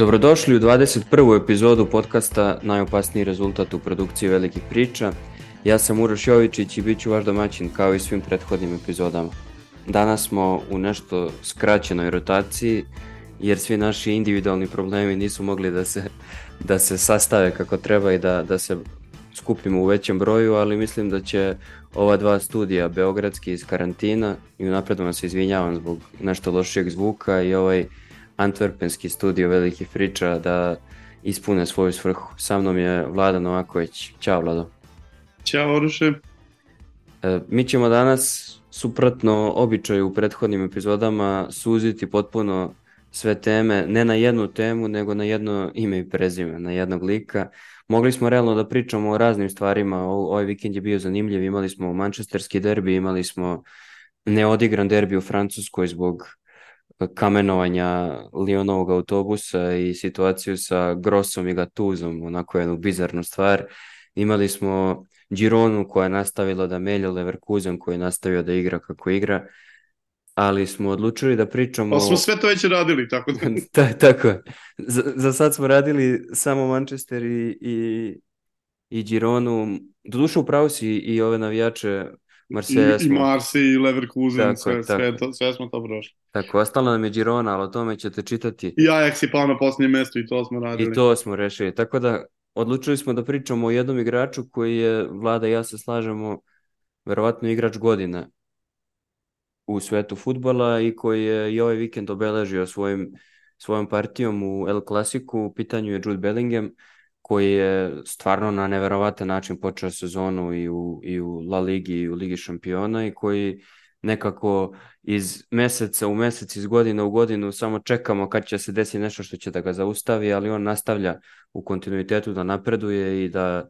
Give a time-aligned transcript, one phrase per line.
[0.00, 1.42] Dobrodošli u 21.
[1.42, 5.12] epizodu podcasta Najopasniji rezultat u produkciji velikih priča.
[5.64, 9.30] Ja sam Uroš Jovičić i bit ću vaš domaćin kao i svim prethodnim epizodama.
[9.86, 12.84] Danas smo u nešto skraćenoj rotaciji
[13.40, 16.02] jer svi naši individualni problemi nisu mogli da se,
[16.60, 18.76] da se sastave kako treba i da, da se
[19.34, 21.56] skupimo u većem broju, ali mislim da će
[21.94, 27.42] ova dva studija, Beogradski iz karantina, i unapred vam se izvinjavam zbog nešto lošijeg zvuka
[27.42, 27.86] i ovaj
[28.40, 30.76] antwerpenski studio velikih priča da
[31.22, 32.34] ispune svoju svrhu.
[32.36, 34.12] Sa mnom je Vlada Novaković.
[34.20, 34.70] Ćao Vlado.
[35.44, 36.12] Ćao Oruše.
[37.22, 42.74] E, mi ćemo danas suprotno običaju u prethodnim epizodama suziti potpuno
[43.10, 47.48] sve teme, ne na jednu temu, nego na jedno ime i prezime, na jednog lika.
[47.88, 51.68] Mogli smo realno da pričamo o raznim stvarima, o, ovaj vikend je bio zanimljiv, imali
[51.68, 53.62] smo mančesterski derbi, imali smo
[54.24, 56.39] neodigran derbi u Francuskoj zbog
[57.14, 63.64] kamenovanja Lionovog autobusa i situaciju sa Grossom i Gatuzom, onako jednu bizarnu stvar.
[64.14, 69.10] Imali smo Gironu koja je nastavila da melja Leverkusen koji je nastavio da igra kako
[69.10, 69.46] igra,
[70.34, 71.94] ali smo odlučili da pričamo...
[71.94, 73.38] Ali smo sve to već radili, tako da...
[73.72, 74.32] Ta, tako
[74.78, 78.14] za, za sad smo radili samo Manchester i, i,
[78.90, 79.78] i Gironu.
[80.04, 82.06] Doduše upravo si i ove navijače
[82.50, 83.14] Marseja smo...
[83.14, 85.02] I Marseille, i Leverkusen, tako, sve, tako.
[85.02, 86.16] Sve, to, sve smo to prošli.
[86.30, 88.74] Tako, ostalo nam je Girona, ali o tome ćete čitati.
[88.78, 90.90] I Ajax je pao na posljednje mesto i to smo radili.
[90.90, 91.74] I to smo rešili.
[91.74, 95.78] Tako da, odlučili smo da pričamo o jednom igraču koji je, Vlada i ja se
[95.78, 96.40] slažemo,
[97.04, 98.28] verovatno igrač godine
[99.66, 103.12] u svetu futbala i koji je i ovaj vikend obeležio svojim,
[103.58, 105.40] svojom partijom u El Clasiku.
[105.40, 106.70] U pitanju je Jude Bellingham
[107.30, 112.08] koji je stvarno na neverovatan način počeo sezonu i u, i u La Ligi i
[112.08, 113.60] u Ligi šampiona i koji
[114.02, 118.98] nekako iz meseca u mesec, iz godine u godinu samo čekamo kad će se desiti
[118.98, 121.20] nešto što će da ga zaustavi, ali on nastavlja
[121.52, 123.68] u kontinuitetu da napreduje i da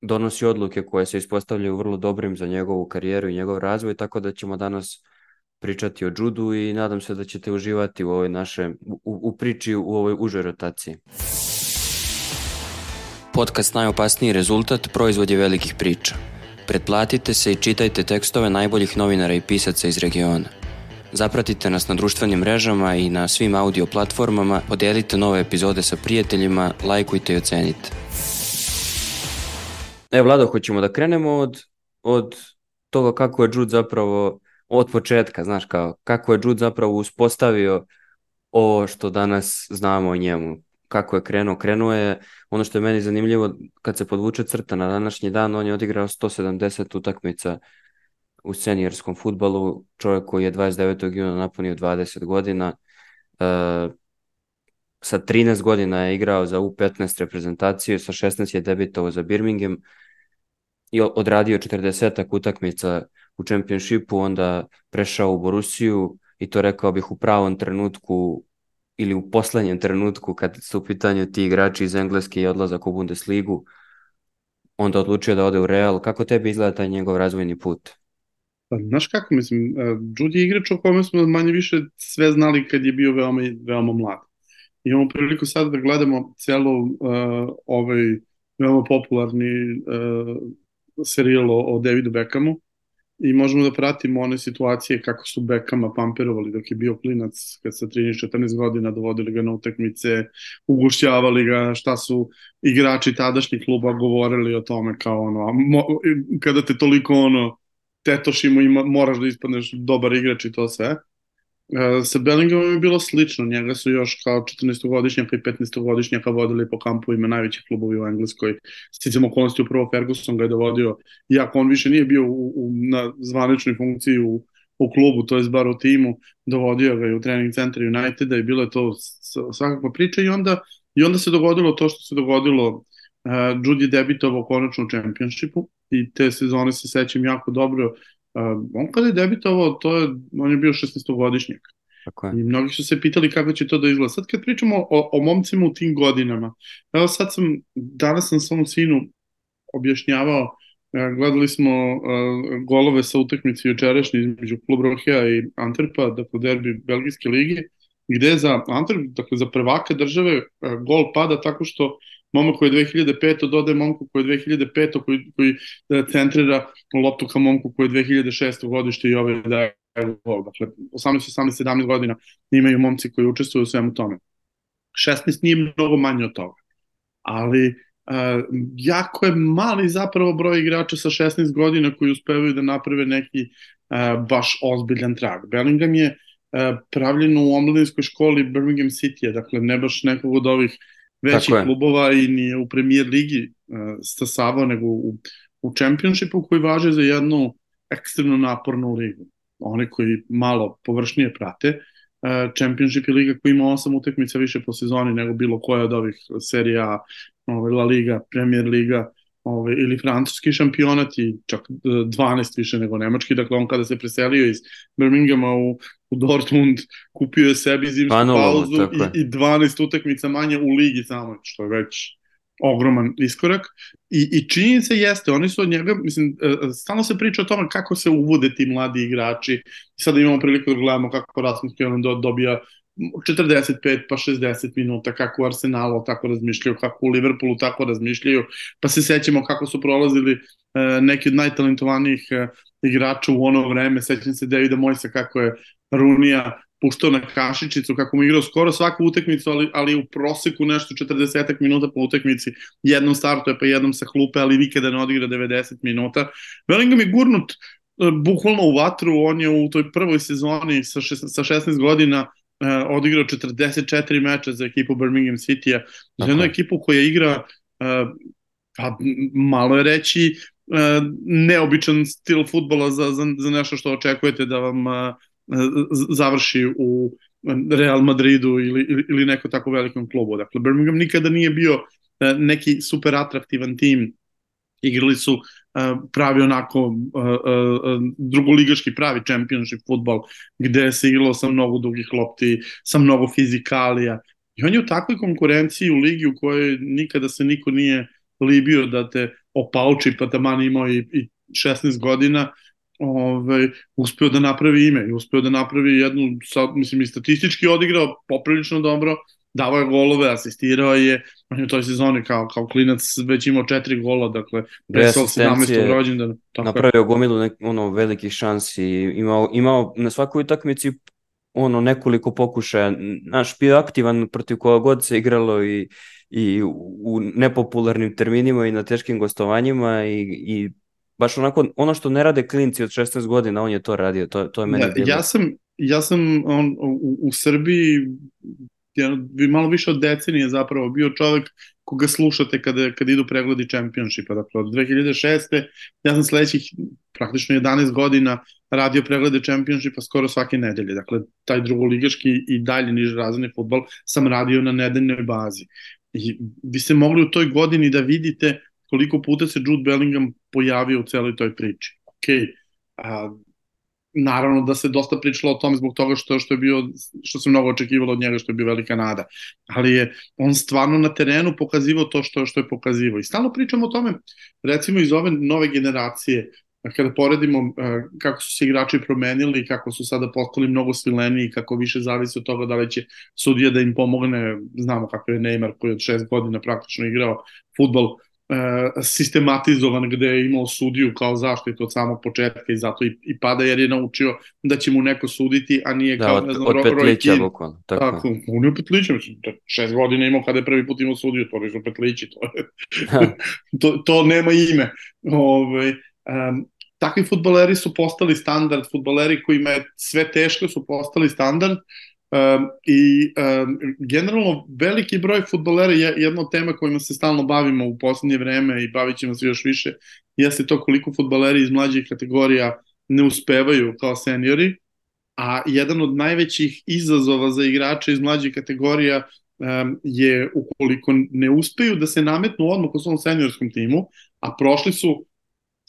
[0.00, 4.32] donosi odluke koje se ispostavljaju vrlo dobrim za njegovu karijeru i njegov razvoj, tako da
[4.32, 5.02] ćemo danas
[5.58, 9.74] pričati o judu i nadam se da ćete uživati u ovoj naše u, u priči
[9.74, 10.96] u ovoj užoj rotaciji.
[13.32, 16.14] Podcast Najopasniji rezultat proizvod je velikih priča.
[16.66, 20.48] Pretplatite se i čitajte tekstove najboljih novinara i pisaca iz regiona.
[21.12, 26.72] Zapratite nas na društvenim mrežama i na svim audio platformama, podelite nove epizode sa prijateljima,
[26.84, 27.90] lajkujte i ocenite.
[30.10, 31.62] E, Vlado, hoćemo da krenemo od,
[32.02, 32.36] od
[32.90, 37.86] toga kako je Jude zapravo od početka, znaš, kao, kako je Jude zapravo uspostavio
[38.50, 40.56] ovo što danas znamo o njemu
[40.90, 41.58] kako je krenuo.
[41.58, 42.20] Krenuo je,
[42.50, 46.08] ono što je meni zanimljivo, kad se podvuče crta na današnji dan, on je odigrao
[46.08, 47.58] 170 utakmica
[48.44, 51.16] u seniorskom futbalu, čovjek koji je 29.
[51.16, 52.72] juna napunio 20 godina,
[53.38, 53.44] e,
[55.00, 59.76] sa 13 godina je igrao za U15 reprezentaciju, sa 16 je debitovao za Birmingham
[60.90, 63.02] i odradio 40 utakmica
[63.36, 68.44] u čempionšipu, onda prešao u Borusiju i to rekao bih u pravom trenutku
[69.00, 72.92] ili u poslednjem trenutku kad su u pitanju ti igrači iz Engleske i odlazak u
[72.92, 73.64] Bundesligu,
[74.76, 76.00] onda odlučio da ode u Real.
[76.00, 77.90] Kako tebi izgleda taj njegov razvojni put?
[78.68, 79.74] Pa, znaš kako, mislim,
[80.18, 83.92] Jude je igrač o kome smo manje više sve znali kad je bio veoma, veoma
[83.92, 84.18] mlad.
[84.84, 86.88] Imamo priliku sad da gledamo celo uh,
[87.66, 88.18] ovaj
[88.58, 90.36] veoma popularni uh,
[91.04, 92.60] serijal o, o Davidu Beckhamu,
[93.20, 97.78] i možemo da pratimo one situacije kako su Bekama pamperovali dok je bio klinac, kad
[97.78, 100.24] sa 13-14 godina dovodili ga na utakmice,
[100.66, 102.30] ugušćavali ga, šta su
[102.62, 105.82] igrači tadašnjih kluba govorili o tome kao ono, mo,
[106.40, 107.56] kada te toliko ono
[108.02, 110.96] tetošimo i moraš da ispadneš dobar igrač i to sve.
[112.04, 117.28] Sa Bellinghamom je bilo slično, njega su još kao 14-godišnjaka i 15-godišnjaka vodili po kampovima
[117.28, 118.58] najvećih klubovi u Engleskoj.
[118.92, 120.96] Sticam okolnosti upravo Ferguson ga je dovodio,
[121.28, 124.44] iako on više nije bio u, u, na zvaničnoj funkciji u,
[124.78, 128.42] u klubu, to je bar u timu, dovodio ga i u trening centar Uniteda i
[128.42, 128.94] bilo je to
[129.52, 130.60] svakakva priča i onda,
[130.94, 132.84] i onda se dogodilo to što se dogodilo.
[133.24, 137.94] Uh, Judy debitovao konačno u čempionšipu i te sezone se sećam jako dobro
[138.74, 141.60] on kada je debitovao, to je, on je bio 16-godišnjak.
[142.04, 142.40] Tako je.
[142.40, 144.08] I mnogi su se pitali kako će to da izgleda.
[144.08, 146.54] Sad kad pričamo o, o momcima u tim godinama,
[146.92, 147.44] evo sad sam,
[147.74, 149.00] danas sam svom sinu
[149.72, 152.00] objašnjavao, uh, gledali smo uh,
[152.66, 157.62] golove sa utakmice jučerašnje između Klub Rohija i Antwerpa, dakle derbi Belgijske lige,
[158.08, 161.98] gde za Antwerp, dakle za prvaka države, uh, gol pada tako što
[162.32, 163.50] momak koji je 2005.
[163.50, 165.04] dodaje momku koji je 2005.
[165.04, 165.54] koji, koji
[165.88, 166.66] e, centrira
[167.04, 168.68] loptu ka momku koji je 2006.
[168.68, 169.74] godište i ovaj daje
[170.24, 170.44] gol.
[170.44, 172.16] Dakle, 18, 18, 17 godina
[172.50, 174.18] imaju momci koji učestvuju u svemu tome.
[175.06, 176.54] 16 nije mnogo manje od toga.
[177.22, 178.44] Ali uh,
[178.76, 184.28] jako je mali zapravo broj igrača sa 16 godina koji uspevaju da naprave neki uh,
[184.28, 185.40] baš ozbiljan trag.
[185.50, 186.06] Bellingham je
[186.52, 190.78] uh, pravljen u omladinskoj školi Birmingham City, dakle ne baš nekog od ovih
[191.22, 195.16] većih klubova i nije u premier ligi uh, stasavao, nego u,
[195.62, 197.54] u čempionšipu koji važe za jednu
[197.90, 199.26] ekstremno napornu ligu.
[199.58, 204.72] One koji malo površnije prate, uh, Championship je liga koja ima osam utakmica više po
[204.72, 206.98] sezoni nego bilo koja od ovih serija
[207.46, 209.12] ovaj, La Liga, Premier Liga
[209.44, 214.46] ovaj, ili francuski šampionat i čak 12 više nego nemački, dakle on kada se preselio
[214.46, 214.56] iz
[214.96, 215.78] Birminghama u,
[216.10, 216.78] u Dortmund
[217.12, 218.82] kupio je sebi zimsku Panovalo, pauzu
[219.14, 222.20] i, i 12 utakmica manje u ligi samo, što je već
[222.62, 223.66] ogroman iskorak.
[224.10, 227.44] I, i činjenica jeste, oni su od njega, mislim, e, e, stalno se priča o
[227.44, 229.62] tome kako se uvode ti mladi igrači,
[230.00, 232.60] sada imamo priliku da gledamo kako Rasmus Kjellman dobija
[233.28, 238.44] 45 pa 60 minuta, kako u Arsenalu tako razmišljaju, kako u Liverpoolu tako razmišljaju,
[238.80, 240.38] pa se sećamo kako su prolazili e,
[241.00, 242.46] neki od najtalentovanijih e,
[242.82, 245.54] igrača u ono vreme, sećam se Davida Mojsa kako je
[245.90, 250.94] Runija puštao na kašičicu, kako mu igrao skoro svaku utakmicu, ali, ali u proseku nešto
[250.94, 255.78] 40 minuta po utakmici, jednom startuje pa jednom sa hlupe, ali nikada ne odigra 90
[255.82, 256.28] minuta.
[256.68, 257.56] Bellingham je gurnut e,
[258.24, 262.26] bukvalno u vatru, on je u toj prvoj sezoni sa, šest, sa 16 godina
[262.60, 265.80] uh, odigrao 44 meča za ekipu Birmingham City-a,
[266.18, 267.42] za jednu ekipu koja igra
[267.80, 268.18] uh,
[268.76, 268.98] pa
[269.34, 270.36] malo je reći
[270.66, 270.76] uh,
[271.26, 275.14] neobičan stil futbola za, za, za nešto što očekujete da vam uh,
[276.10, 277.16] završi u
[277.70, 280.36] Real Madridu ili, ili, ili neko tako velikom klubu.
[280.36, 281.78] Dakle, Birmingham nikada nije bio
[282.38, 284.12] neki super atraktivan tim.
[284.82, 285.40] Igrali su uh,
[286.12, 290.22] pravi onako uh, uh, drugoligaški pravi championship futbol
[290.58, 294.20] gde se igralo sa mnogo dugih lopti, sa mnogo fizikalija.
[294.56, 298.08] I on je u takvoj konkurenciji u ligi u kojoj nikada se niko nije
[298.40, 302.52] libio da te opauči pa taman imao i, i 16 godina
[302.98, 308.14] ovaj, uspeo da napravi ime i uspeo da napravi jednu, sad, mislim i statistički odigrao
[308.28, 309.16] poprilično dobro,
[309.54, 313.66] davao je golove, asistirao je, on je u toj sezoni kao, kao klinac već imao
[313.66, 314.62] četiri gola, dakle,
[314.92, 315.86] pre svog 17.
[315.88, 316.34] rođendana.
[316.58, 320.92] Napravio gomilu nek, ono, velikih šansi, imao, imao na svakoj utakmici
[321.52, 322.92] ono nekoliko pokušaja,
[323.26, 325.88] naš bio aktivan protiv koga god se igralo i,
[326.30, 326.62] i
[327.04, 330.70] u nepopularnim terminima i na teškim gostovanjima i, i
[331.18, 334.44] baš onako, ono što ne rade klinci od 16 godina, on je to radio, to,
[334.44, 335.08] to je meni ja, bilo.
[335.08, 337.98] Ja sam, ja sam on, u, u Srbiji
[338.94, 341.50] jedan, malo više od decenije zapravo bio čovek
[341.84, 344.34] koga slušate kada, kada idu pregledi čempionšipa.
[344.34, 345.62] Dakle, od 2006.
[346.04, 346.62] ja sam sledećih
[347.12, 348.38] praktično 11 godina
[348.70, 350.94] radio preglede čempionšipa skoro svake nedelje.
[350.94, 355.66] Dakle, taj drugoligaški i dalje niže razredni futbol sam radio na nedeljnoj bazi.
[356.12, 358.60] I vi ste mogli u toj godini da vidite
[358.90, 361.98] koliko puta se Jude Bellingham pojavio u celoj toj priči.
[362.06, 362.26] Ok,
[362.96, 363.30] a,
[364.14, 366.82] naravno da se dosta pričalo o tome zbog toga što što je bio
[367.24, 369.24] što se mnogo očekivalo od njega što je bio velika nada.
[369.68, 373.18] Ali je on stvarno na terenu pokazivao to što što je pokazivao.
[373.18, 374.14] I stalno pričamo o tome
[374.62, 376.50] recimo iz ove nove generacije
[376.96, 377.74] kada poredimo uh,
[378.18, 382.44] kako su se igrači promenili, kako su sada postali mnogo svileniji, kako više zavisi od
[382.44, 386.28] toga da li će sudija da im pomogne, znamo kako je Neymar koji od šest
[386.28, 387.44] godina praktično igrao
[387.76, 388.16] futbol,
[389.02, 393.64] sistematizovan gde je imao sudiju kao zaštitu od samog početka i zato i, i pada
[393.64, 396.66] jer je naučio da će mu neko suditi, a nije da, kao, od, ne znam,
[396.66, 397.82] od petlića bukvalno.
[397.86, 398.04] Tako.
[398.04, 401.58] tako, on je petlića, mislim, šest godina imao kada je prvi put imao sudiju, to
[401.58, 402.64] nisu petlići, to, je,
[403.80, 404.90] to, to nema ime.
[405.32, 406.66] Ove, um,
[406.98, 411.78] takvi futboleri su postali standard, futboleri kojima je sve teško su postali standard,
[412.32, 417.98] Um, I um, generalno veliki broj futbolera je jedna tema kojima se stalno bavimo u
[417.98, 419.92] poslednje vreme i bavit ćemo se još više,
[420.36, 424.76] jeste to koliko futboleri iz mlađih kategorija ne uspevaju kao seniori,
[425.36, 429.22] a jedan od najvećih izazova za igrače iz mlađih kategorija
[429.58, 434.06] um, je ukoliko ne uspeju da se nametnu odmah u svom seniorskom timu,
[434.40, 435.26] a prošli su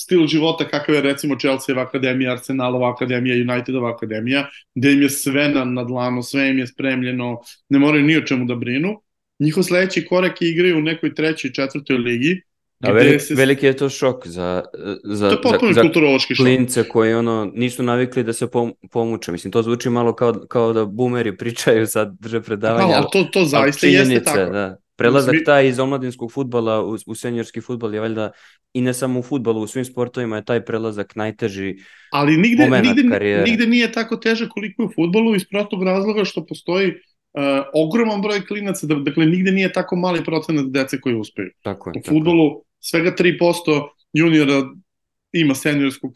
[0.01, 5.50] stil života kakav je recimo Chelsea akademija, Arsenalova akademija, Unitedova akademija, gde im je sve
[5.50, 7.39] na, na dlanu, sve im je spremljeno,
[7.70, 9.01] ne moraju ni o čemu da brinu.
[9.39, 12.41] Njihov sledeći korak je igraju u nekoj trećoj, četvrtoj ligi,
[12.81, 13.36] A velik, se...
[13.36, 14.63] veliki je to šok za,
[15.03, 19.31] za, to je za, za klince koji ono, nisu navikli da se pom, pomuče.
[19.31, 22.88] Mislim, to zvuči malo kao, kao da boomeri pričaju sad drže predavanja.
[22.88, 24.51] Da, ali to, to zaista jeste tako.
[24.51, 24.77] Da.
[25.01, 28.31] Prelazak taj iz omladinskog futbola u, u senjorski futbol je valjda
[28.74, 31.75] i ne samo u futbolu, u svim sportovima je taj prelazak najteži
[32.12, 33.43] Ali nigde, nigde, karijere.
[33.43, 37.43] nigde nije tako teže koliko je u futbolu iz prostog razloga što postoji uh,
[37.74, 41.50] ogroman broj klinaca, da, dakle nigde nije tako mali procenat dece koji uspeju.
[41.63, 41.93] Tako je.
[42.00, 44.62] U futbolu svega 3% juniora
[45.34, 46.12] ima seniorsku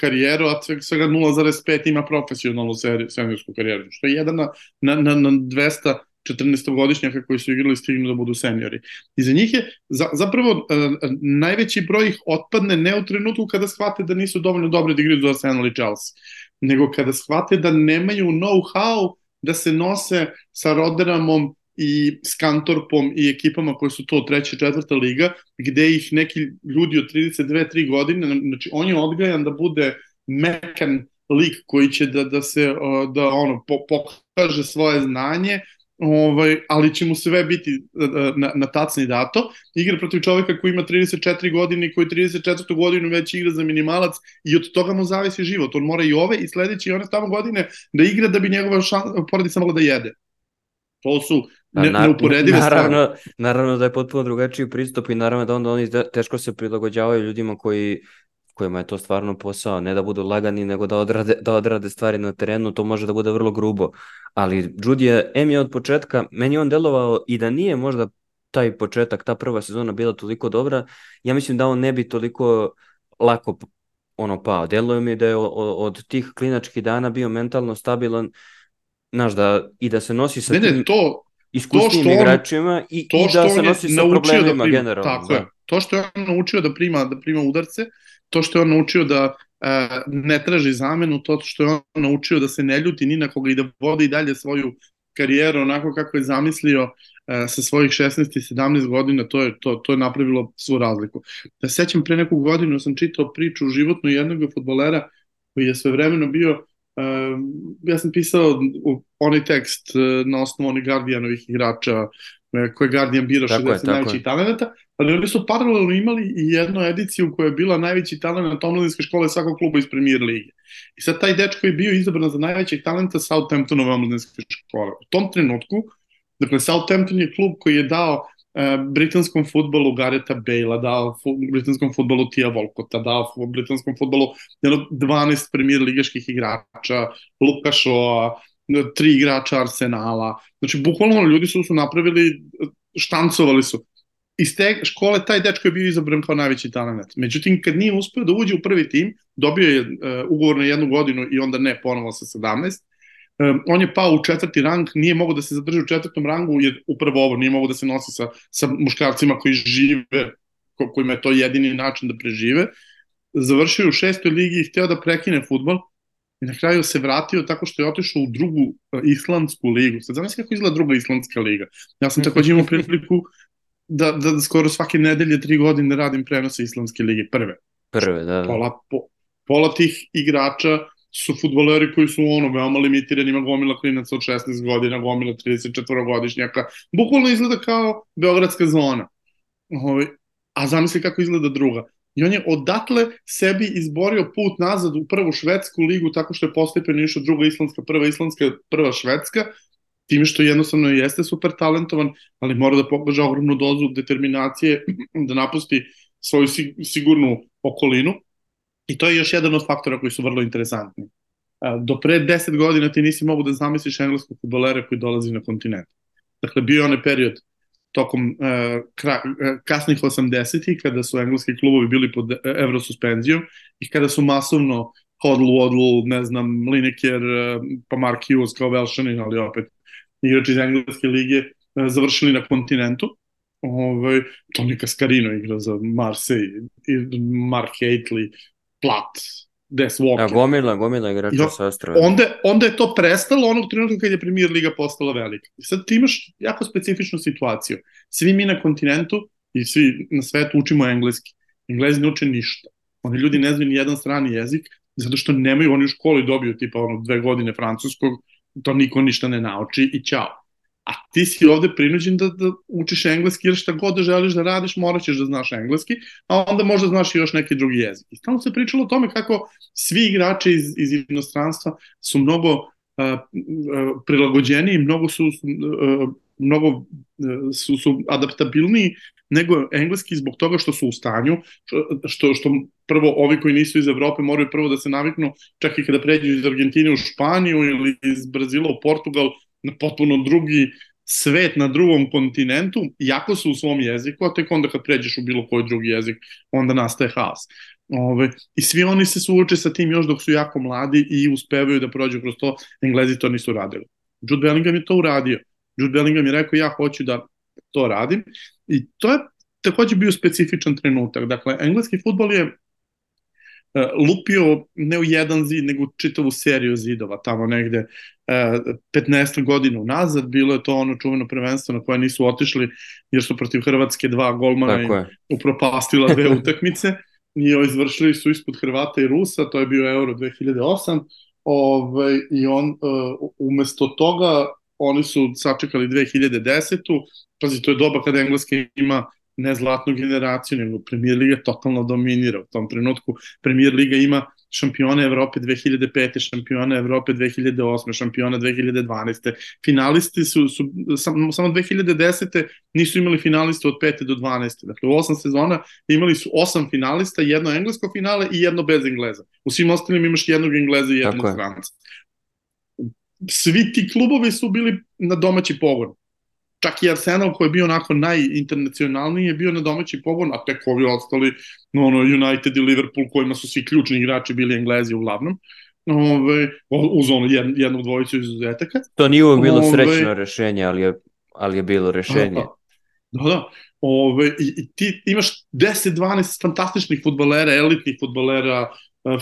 [0.00, 2.72] karijeru, a svega 0,5 ima profesionalnu
[3.08, 4.48] seniorsku karijeru, što je jedan na,
[4.80, 5.94] na, na, na 200
[6.28, 8.80] 14-godišnjaka koji su igrali stignu da budu seniori.
[9.16, 10.66] I za njih je za, zapravo uh,
[11.22, 15.20] najveći broj ih otpadne ne u trenutku kada shvate da nisu dovoljno dobri da igraju
[15.20, 16.14] za Arsenal i Chelsea,
[16.60, 23.28] nego kada shvate da nemaju know-how da se nose sa Roderamom i s Kantorpom i
[23.28, 26.40] ekipama koje su to treća, četvrta liga, gde ih neki
[26.76, 29.94] ljudi od 32-3 godine, znači on je odgajan da bude
[30.26, 32.74] mekan lik koji će da, da se
[33.14, 35.60] da ono po, pokaže svoje znanje,
[35.98, 39.52] ovaj, ali će mu sve biti e, e, na, na tacni dato.
[39.74, 42.74] Igra protiv čoveka koji ima 34 godine i koji 34.
[42.74, 45.74] godinu već igra za minimalac i od toga mu zavisi život.
[45.74, 48.80] On mora i ove i sledeće i one tamo godine da igra da bi njegova
[48.80, 50.12] šan, porodica mogla da jede.
[51.02, 51.42] To su
[51.74, 53.34] pa ne, neuporedive naravno, strane.
[53.38, 57.56] Naravno da je potpuno drugačiji pristup i naravno da onda oni teško se prilagođavaju ljudima
[57.56, 58.00] koji
[58.56, 62.18] kojima je to stvarno posao, ne da budu lagani, nego da odrade, da odrade stvari
[62.18, 63.90] na terenu, to može da bude vrlo grubo.
[64.34, 68.08] Ali Judy je, M je od početka, meni on delovao i da nije možda
[68.50, 70.86] taj početak, ta prva sezona bila toliko dobra,
[71.22, 72.72] ja mislim da on ne bi toliko
[73.18, 73.58] lako
[74.16, 74.66] ono pao.
[74.66, 78.30] Deluje mi da je od, od tih klinačkih dana bio mentalno stabilan,
[79.12, 80.76] znaš, da, i da se nosi sa ne, tim...
[80.76, 81.22] Ne, to,
[81.52, 85.10] iskusnim igračima i, to i da se nosi sa da problemima da prima, generalno.
[85.12, 85.34] Tako da.
[85.34, 85.46] je.
[85.66, 87.86] To što je on naučio da prima, da prima udarce,
[88.30, 92.38] to što je on naučio da e, ne traži zamenu, to što je on naučio
[92.40, 94.74] da se ne ljuti ni na koga i da vodi i dalje svoju
[95.16, 96.90] karijeru onako kako je zamislio
[97.26, 101.22] e, sa svojih 16 i 17 godina, to je, to, to je napravilo svu razliku.
[101.62, 105.08] Da sećam, pre neku godinu sam čitao priču životnu jednog futbolera
[105.54, 106.66] koji je sve vremeno bio
[106.96, 107.40] Uh,
[107.82, 108.60] ja sam pisao
[109.18, 112.06] onaj tekst uh, na osnovu onih Guardianovih igrača
[112.74, 117.46] koje Guardian bira 60 najvećih talenata, ali oni su paralelno imali i jednu ediciju koja
[117.46, 120.50] je bila najveći talent omladinske škole svakog kluba iz premier lige.
[120.96, 124.90] I sad taj dečko je bio izabran za najvećeg talenta Southamptonove omladinske škole.
[124.90, 125.84] U tom trenutku,
[126.38, 131.92] dakle Southampton je klub koji je dao uh, britanskom futbolu Gareta Bale-a, dao fu, britanskom
[131.92, 134.26] futbolu Tia Volkota, dao fu, britanskom futbolu
[134.62, 137.08] jedno 12 premier ligaških igrača,
[137.40, 138.30] Luka Shaw,
[138.94, 140.34] tri igrača Arsenala.
[140.58, 142.42] Znači, bukvalno ljudi su, su napravili,
[142.98, 143.84] štancovali su.
[144.38, 147.16] Iz te škole taj dečko je bio izabran kao najveći talent.
[147.16, 149.86] Međutim, kad nije uspeo da uđe u prvi tim, dobio je uh,
[150.28, 152.82] ugovor na jednu godinu i onda ne ponovo sa 17,
[153.38, 156.60] um, on je pao u četvrti rang, nije mogao da se zadrži u četvrtom rangu,
[156.60, 160.30] jer upravo ovo nije mogao da se nosi sa, sa muškarcima koji žive,
[160.74, 162.66] ko, kojima je to jedini način da prežive.
[163.32, 165.78] Završio u šestoj ligi i hteo da prekine futbol,
[166.40, 170.00] i na kraju se vratio tako što je otišao u drugu uh, islandsku ligu.
[170.00, 171.66] Sad zamisli kako izgleda druga islandska liga.
[172.00, 173.22] Ja sam takođe imao priliku
[173.88, 177.56] da, da skoro svake nedelje tri godine radim prenose islandske lige, prve.
[177.90, 178.40] Prve, da.
[178.40, 178.46] da.
[178.46, 178.96] Pola, po,
[179.46, 180.78] pola tih igrača
[181.24, 186.04] su futboleri koji su ono veoma limitirani, ima gomila klinaca od 16 godina, gomila 34
[186.04, 186.64] godišnjaka.
[186.96, 189.08] Bukvalno izgleda kao beogradska zona.
[189.68, 190.06] Ovaj,
[190.54, 191.84] a zamisli kako izgleda druga.
[192.16, 196.52] I on je odatle sebi izborio put nazad u prvu švedsku ligu tako što je
[196.52, 199.44] postepeno išao druga islandska, prva islandska, prva švedska,
[200.06, 204.84] time što jednostavno jeste super talentovan, ali mora da pokaže ogromnu dozu determinacije
[205.28, 205.82] da napusti
[206.20, 206.46] svoju
[206.84, 208.14] sigurnu okolinu.
[208.88, 211.08] I to je još jedan od faktora koji su vrlo interesantni.
[211.80, 215.88] Do pre 10 godina ti nisi mogu da zamisliš engleskog futbolera koji dolazi na kontinent.
[216.42, 217.32] Dakle, bio je onaj period
[217.96, 223.42] tokom uh, kra, uh, kasnih 80-ih, kada su engleski klubovi bili pod evrosuspenzijom
[223.80, 227.22] i kada su masovno Hodl, Waddle, ne znam, Lineker,
[227.88, 229.70] pa Mark Hughes kao Velšanin, ali opet
[230.22, 231.42] igrači iz engleske lige,
[231.88, 233.16] završili na kontinentu.
[233.62, 234.20] Ovaj,
[234.54, 236.68] Toni Cascarino igra za Marseille,
[237.50, 238.30] Mark Haitley,
[238.82, 239.16] Platt,
[239.68, 240.22] Des Walker.
[240.22, 241.98] Ja, gomila, gomila igrača sa Ostrava.
[242.00, 245.48] Onda, onda je to prestalo onog trenutka kad je premier liga postala velika.
[245.56, 247.78] I sad ti imaš jako specifičnu situaciju.
[248.08, 251.34] Svi mi na kontinentu i svi na svetu učimo engleski.
[251.68, 252.68] Englezi ne uče ništa.
[253.02, 256.56] Oni ljudi ne znaju ni jedan strani jezik, zato što nemaju, oni u školi dobiju
[256.56, 258.12] tipa ono dve godine francuskog,
[258.62, 260.45] to niko ništa ne nauči i ćao
[260.86, 264.42] a ti si ovde prinuđen da, da učiš engleski jer šta god da želiš da
[264.42, 265.94] radiš morat ćeš da znaš engleski,
[266.26, 268.06] a onda možda znaš i još neki drugi jezik.
[268.10, 272.64] I stalno se pričalo o tome kako svi igrači iz, iz inostranstva su mnogo uh,
[273.04, 276.84] uh, prilagođeniji, mnogo su uh, mnogo
[277.52, 278.94] su, su adaptabilniji
[279.30, 281.36] nego engleski zbog toga što su u stanju,
[282.06, 282.50] što, što
[282.86, 286.26] prvo ovi koji nisu iz Evrope moraju prvo da se naviknu čak i kada pređu
[286.26, 289.30] iz Argentine u Španiju ili iz Brazila u Portugal,
[289.80, 290.70] potpuno drugi
[291.04, 295.22] svet na drugom kontinentu, iako su u svom jeziku, a tek onda kad pređeš u
[295.22, 296.16] bilo koji drugi jezik,
[296.52, 297.38] onda nastaje haos.
[297.88, 301.80] Ove, I svi oni se suoče sa tim još dok su jako mladi i uspevaju
[301.80, 303.84] da prođu kroz to, Englezi to nisu radili.
[304.20, 305.38] Jude Bellingham je to uradio.
[305.76, 307.26] Jude Bellingham je rekao ja hoću da
[307.70, 308.24] to radim
[308.66, 309.18] i to je
[309.60, 311.24] takođe bio specifičan trenutak.
[311.24, 312.56] Dakle, engleski futbol je
[314.08, 317.86] lupio ne u jedan zid, nego u čitavu seriju zidova, tamo negde
[318.26, 322.68] 15 e, godina nazad, bilo je to ono čuveno prvenstvo na koje nisu otišli,
[323.10, 326.94] jer su protiv Hrvatske dva golmana i upropastila dve utakmice
[327.34, 331.04] i izvršili su ispod Hrvata i Rusa, to je bio Euro 2008,
[331.44, 334.46] ovaj, i on uh, umesto toga
[334.78, 336.78] oni su sačekali 2010.
[337.40, 342.40] Pazi, to je doba kada Engleska ima ne zlatnu generaciju, nego Premier Liga totalno dominira
[342.40, 343.14] u tom trenutku.
[343.42, 346.28] Premier Liga ima šampione Evrope 2005.
[346.28, 347.92] šampione Evrope 2008.
[347.92, 349.32] šampiona 2012.
[349.64, 352.44] Finalisti su, su samo, samo 2010.
[352.74, 354.04] nisu imali finaliste od 5.
[354.04, 354.66] do 12.
[354.66, 359.24] Dakle, u 8 sezona imali su 8 finalista, jedno englesko finale i jedno bez Engleza.
[359.44, 361.72] U svim ostalim imaš jednog Engleza i jednog Franca.
[363.30, 365.94] Svi ti klubovi su bili na domaći pogon
[366.62, 370.62] čak i Arsenal koji je bio onako najinternacionalniji je bio na domaći pogon, a tek
[370.66, 371.32] ovi ostali,
[371.72, 375.38] no, ono, United i Liverpool kojima su svi ključni igrači bili Englezi uglavnom,
[375.86, 378.78] ove, uz ono jed, jednog dvojicu izuzetaka.
[378.94, 380.94] To nije uvijek bilo ove, srećno rešenje, ali je,
[381.34, 382.44] ali je bilo rešenje.
[383.12, 383.48] Da, da.
[383.80, 388.70] Ove, i, i ti imaš 10-12 fantastičnih futbolera, elitnih futbolera,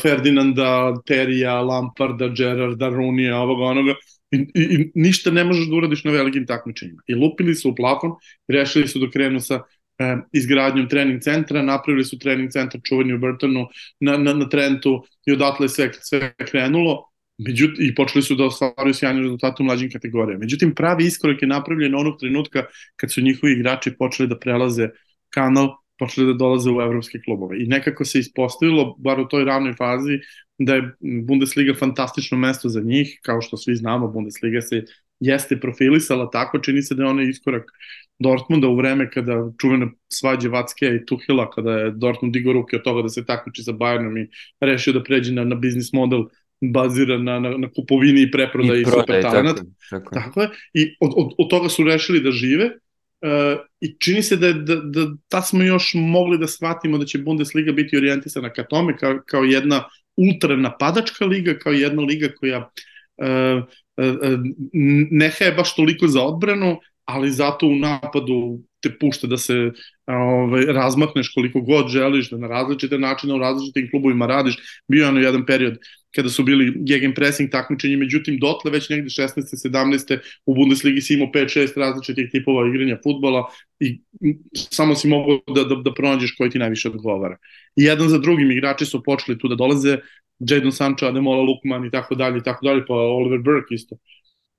[0.03, 3.95] Ferdinanda, Terija, Lamparda, Gerarda, Runija, ovoga onoga,
[4.35, 7.03] I, i, i ništa ne možeš da uradiš na velikim takmičenjima.
[7.07, 8.11] I lupili su u plafon,
[8.49, 9.61] rešili su da krenu sa
[9.99, 13.67] e, izgradnjom trening centra, napravili su trening centar čuveni u Burtonu
[14.01, 17.11] na, na, na Trentu i odatle sve, sve krenulo.
[17.39, 20.41] Međutim, i počeli su da ostvaruju sjajne rezultate u mlađim kategorijama.
[20.41, 22.65] Međutim, pravi iskorak je napravljen onog trenutka
[22.97, 24.89] kad su njihovi igrači počeli da prelaze
[25.31, 27.63] kanal počeli da dolaze u evropske klubove.
[27.63, 30.19] I nekako se ispostavilo, bar u toj ranoj fazi,
[30.59, 34.85] da je Bundesliga fantastično mesto za njih, kao što svi znamo, Bundesliga se
[35.21, 37.71] jeste profilisala tako, čini se da je onaj iskorak
[38.19, 42.83] Dortmunda u vreme kada čuvene svađe Vacke i Tuhila, kada je Dortmund digo ruke od
[42.83, 44.29] toga da se takmiči sa Bayernom i
[44.61, 46.25] rešio da pređe na, na biznis model
[46.61, 49.59] baziran na, na, na kupovini i preprodaji i super talent.
[49.91, 50.15] Tako, tako.
[50.15, 50.49] tako je.
[50.75, 52.71] I od, od, od toga su rešili da žive
[53.81, 57.73] I čini se da, da, da ta smo još mogli da shvatimo da će Bundesliga
[57.73, 59.85] biti orijentisana ka tome kao, kao jedna
[60.17, 63.63] ultra napadačka liga, kao jedna liga koja uh,
[65.11, 69.73] ne je baš toliko za odbranu, ali zato u napadu te pušta da se
[70.07, 74.57] ovaj, razmakneš koliko god želiš, da na različite načine u različitim klubovima radiš.
[74.89, 75.79] Bio je ono jedan period
[76.15, 79.69] kada su bili gegen pressing takmičenje, međutim dotle već negde 16.
[79.69, 80.19] 17.
[80.47, 83.47] u Bundesligi si imao 5-6 različitih tipova igranja futbola
[83.81, 84.01] i
[84.55, 87.37] samo si mogao da, da, da pronađeš koji ti najviše odgovara.
[87.77, 89.99] I jedan za drugim igrači su počeli tu da dolaze,
[90.39, 93.97] Jadon Sancho, Ademola Lukman i tako dalje i tako dalje, pa Oliver Burke isto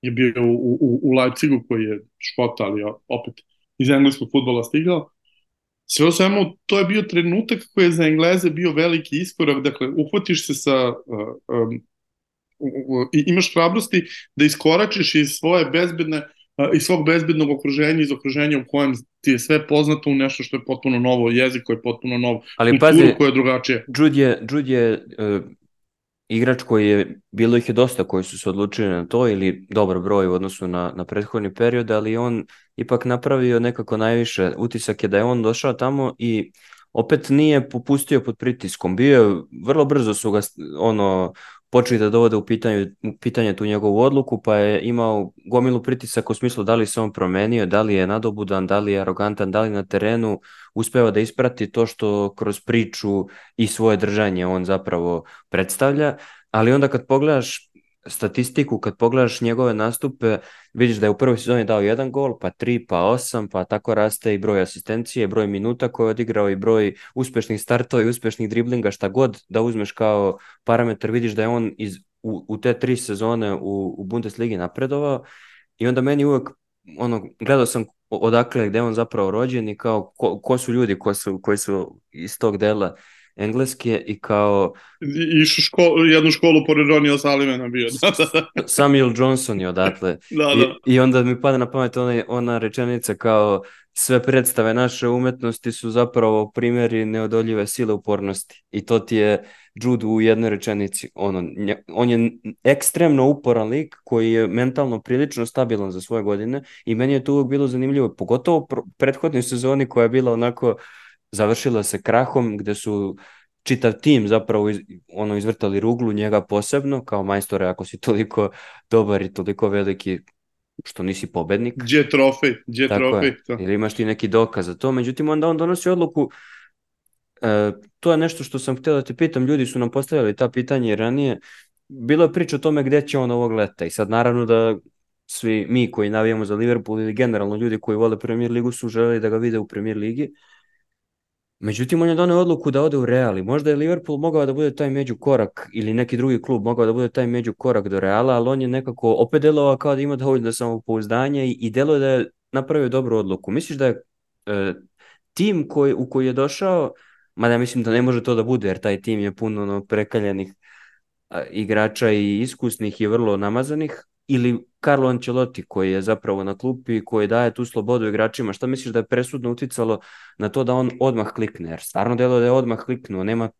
[0.06, 3.34] je bio u, u, u Leipzigu koji je škota, ali opet
[3.78, 5.10] iz engleskog futbola stigao.
[5.86, 9.88] Sve o svemu, to je bio trenutak koji je za Engleze bio veliki iskorak, dakle,
[9.88, 10.94] uhvatiš se sa, uh,
[11.48, 11.80] um,
[13.12, 14.04] i imaš hrabrosti
[14.36, 19.30] da iskoračiš iz svoje bezbedne, uh, iz svog bezbednog okruženja, iz okruženja u kojem ti
[19.30, 22.70] je sve poznato u nešto što je potpuno novo, jezik koji je potpuno novo, Ali
[22.70, 23.82] kulturu pazi, koja je drugačija.
[23.98, 25.42] Jude je, Jude je uh,
[26.28, 29.98] igrač koji je, bilo ih je dosta koji su se odlučili na to ili dobar
[29.98, 34.52] broj u odnosu na, na prethodni period, ali on ipak napravio nekako najviše.
[34.56, 36.52] Utisak je da je on došao tamo i
[36.92, 38.96] opet nije popustio pod pritiskom.
[38.96, 40.40] Bio je, vrlo brzo su ga
[40.78, 41.32] ono,
[41.76, 46.30] počeli da dovode u pitanje, u pitanje tu njegovu odluku, pa je imao gomilu pritisak
[46.30, 49.50] u smislu da li se on promenio, da li je nadobudan, da li je arogantan,
[49.50, 50.40] da li na terenu
[50.74, 56.16] uspeva da isprati to što kroz priču i svoje držanje on zapravo predstavlja,
[56.50, 57.70] ali onda kad pogledaš
[58.06, 60.38] statistiku, kad pogledaš njegove nastupe,
[60.72, 63.94] vidiš da je u prvoj sezoni dao jedan gol, pa tri, pa osam, pa tako
[63.94, 68.48] raste i broj asistencije, broj minuta koje je odigrao i broj uspešnih startova i uspešnih
[68.48, 72.78] driblinga, šta god da uzmeš kao parametar, vidiš da je on iz, u, u te
[72.78, 75.24] tri sezone u, u Bundesligi napredovao.
[75.78, 76.50] I onda meni uvek
[76.98, 81.14] ono, gledao sam odakle gde on zapravo rođen i kao ko, ko su ljudi ko
[81.14, 82.96] su, koji su iz tog dela
[83.36, 84.72] engleske i kao...
[85.42, 87.88] Išu školu, jednu školu pored Ronija Salimena bio.
[88.02, 88.68] Da, da, da.
[88.68, 90.10] Samuel Johnson je odatle.
[90.30, 90.74] da, da.
[90.86, 93.62] I, I onda mi pada na pamet ona, ona rečenica kao
[93.98, 98.64] sve predstave naše umetnosti su zapravo primjeri neodoljive sile upornosti.
[98.70, 99.44] I to ti je
[99.74, 101.10] Jude u jednoj rečenici.
[101.14, 101.44] Ono,
[101.88, 102.30] on je
[102.64, 107.32] ekstremno uporan lik koji je mentalno prilično stabilan za svoje godine i meni je to
[107.32, 110.76] uvijek bilo zanimljivo, pogotovo prethodnoj sezoni koja je bila onako
[111.32, 113.16] završila se krahom gde su
[113.62, 114.80] čitav tim zapravo iz,
[115.12, 118.50] ono izvrtali ruglu njega posebno kao majstore ako si toliko
[118.90, 120.18] dobar i toliko veliki
[120.84, 121.74] što nisi pobednik.
[121.76, 123.34] Gdje trofej, gdje trofej.
[123.46, 123.52] To.
[123.52, 126.30] Ili imaš ti neki dokaz za to, međutim onda on donosi odluku
[127.42, 130.50] e, to je nešto što sam htio da te pitam, ljudi su nam postavljali ta
[130.50, 131.40] pitanja ranije,
[131.88, 133.84] bilo je priča o tome gde će on ovog leta.
[133.84, 134.76] I sad naravno da
[135.26, 139.20] svi mi koji navijamo za Liverpool ili generalno ljudi koji vole Premier ligu su želeli
[139.20, 140.32] da ga vide u Premier ligi,
[141.58, 144.52] Međutim, on je doneo odluku da ode u Real i možda je Liverpool mogao da
[144.52, 148.00] bude taj među korak ili neki drugi klub mogao da bude taj među korak do
[148.00, 151.98] Reala, ali on je nekako opet delovao kao da ima dovoljno samopouzdanja i, i deluje
[151.98, 153.50] da je napravio dobru odluku.
[153.50, 154.02] Misliš da je
[154.46, 154.74] e,
[155.34, 156.92] tim koji, u koji je došao,
[157.34, 159.84] mada ja mislim da ne može to da bude, jer taj tim je puno no,
[159.84, 160.52] prekaljenih
[161.50, 167.26] igrača i iskusnih i vrlo namazanih, ili Carlo Ancelotti koji je zapravo na klupi koji
[167.26, 169.98] daje tu slobodu igračima, šta misliš da je presudno uticalo
[170.38, 173.50] na to da on odmah klikne, jer stvarno delo da je odmah kliknuo, nema,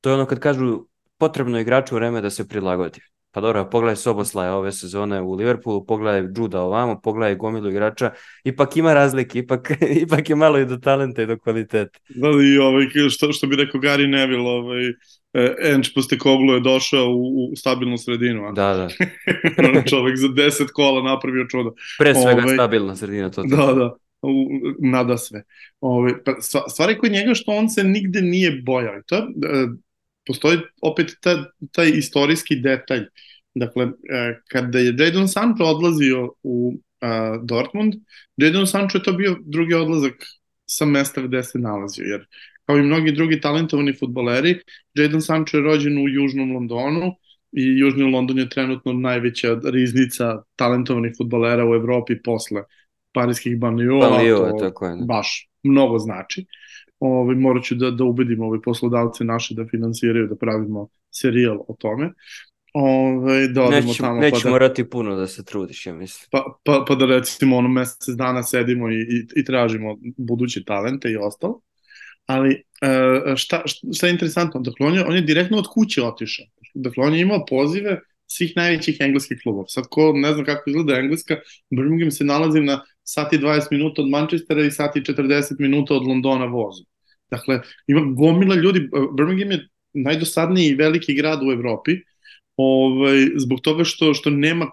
[0.00, 0.84] to je ono kad kažu
[1.18, 3.00] potrebno igraču vreme da se prilagodi.
[3.30, 8.10] Pa dobro, pogledaj Soboslaja ove sezone u Liverpoolu, pogledaj Juda ovamo, pogledaj gomilu igrača,
[8.44, 9.70] ipak ima razlike, ipak,
[10.04, 11.98] ipak je malo i do talenta i do kvaliteta.
[12.08, 14.92] Da, i ovaj, što, što bi rekao Gary Neville, ovaj,
[15.62, 18.44] Enč Postekoglu je došao u, u stabilnu sredinu.
[18.44, 18.52] A?
[18.52, 18.88] Da, da.
[19.90, 21.74] Čovek za 10 kola napravio čudo.
[21.98, 23.42] Pre svega ovaj, stabilna sredina, to.
[23.42, 25.42] Da, da u, nada sve.
[25.80, 26.34] Ove, pa,
[26.68, 28.98] stvari kod njega što on se nigde nije bojao.
[28.98, 29.22] I to, e,
[30.26, 33.04] postoji opet ta, taj istorijski detalj.
[33.54, 37.94] Dakle, e, kada je Jadon Sancho odlazio u a, Dortmund,
[38.36, 40.14] Jadon Sancho je to bio drugi odlazak
[40.66, 42.26] sa mesta gde se nalazio, jer
[42.68, 44.58] kao i mnogi drugi talentovani futboleri,
[44.94, 47.12] Jadon Sancho je rođen u Južnom Londonu
[47.52, 52.62] i Južni London je trenutno najveća riznica talentovanih futbolera u Evropi posle
[53.12, 55.04] parijskih banlioa, Banlio, to tako je, ne.
[55.06, 56.46] baš mnogo znači.
[57.00, 61.76] Ovaj, morat ću da, da ubedimo ove poslodavce naše da finansiraju, da pravimo serijal o
[61.78, 62.12] tome.
[62.74, 64.20] Ove, da odemo neću, tamo.
[64.20, 66.28] Neću pa da, morati puno da se trudiš, ja mislim.
[66.30, 71.10] Pa, pa, pa da recimo ono mesec dana sedimo i, i, i tražimo buduće talente
[71.10, 71.60] i ostalo.
[72.28, 73.62] Ali e, šta,
[73.94, 74.60] šta je interesantno?
[74.60, 76.46] Dakle, on je, on je direktno od kuće otišao.
[76.74, 79.68] Dakle, on je imao pozive svih najvećih engleskih klubova.
[79.68, 81.36] Sad ko ne zna kako izgleda engleska,
[81.70, 86.44] Birmingham se nalazi na sati 20 minuta od Manchestera i sati 40 minuta od Londona
[86.44, 86.84] vozu.
[87.30, 91.96] Dakle, ima gomila ljudi, Birmingham je najdosadniji veliki grad u Evropi,
[92.56, 94.70] ovaj, zbog toga što, što nema,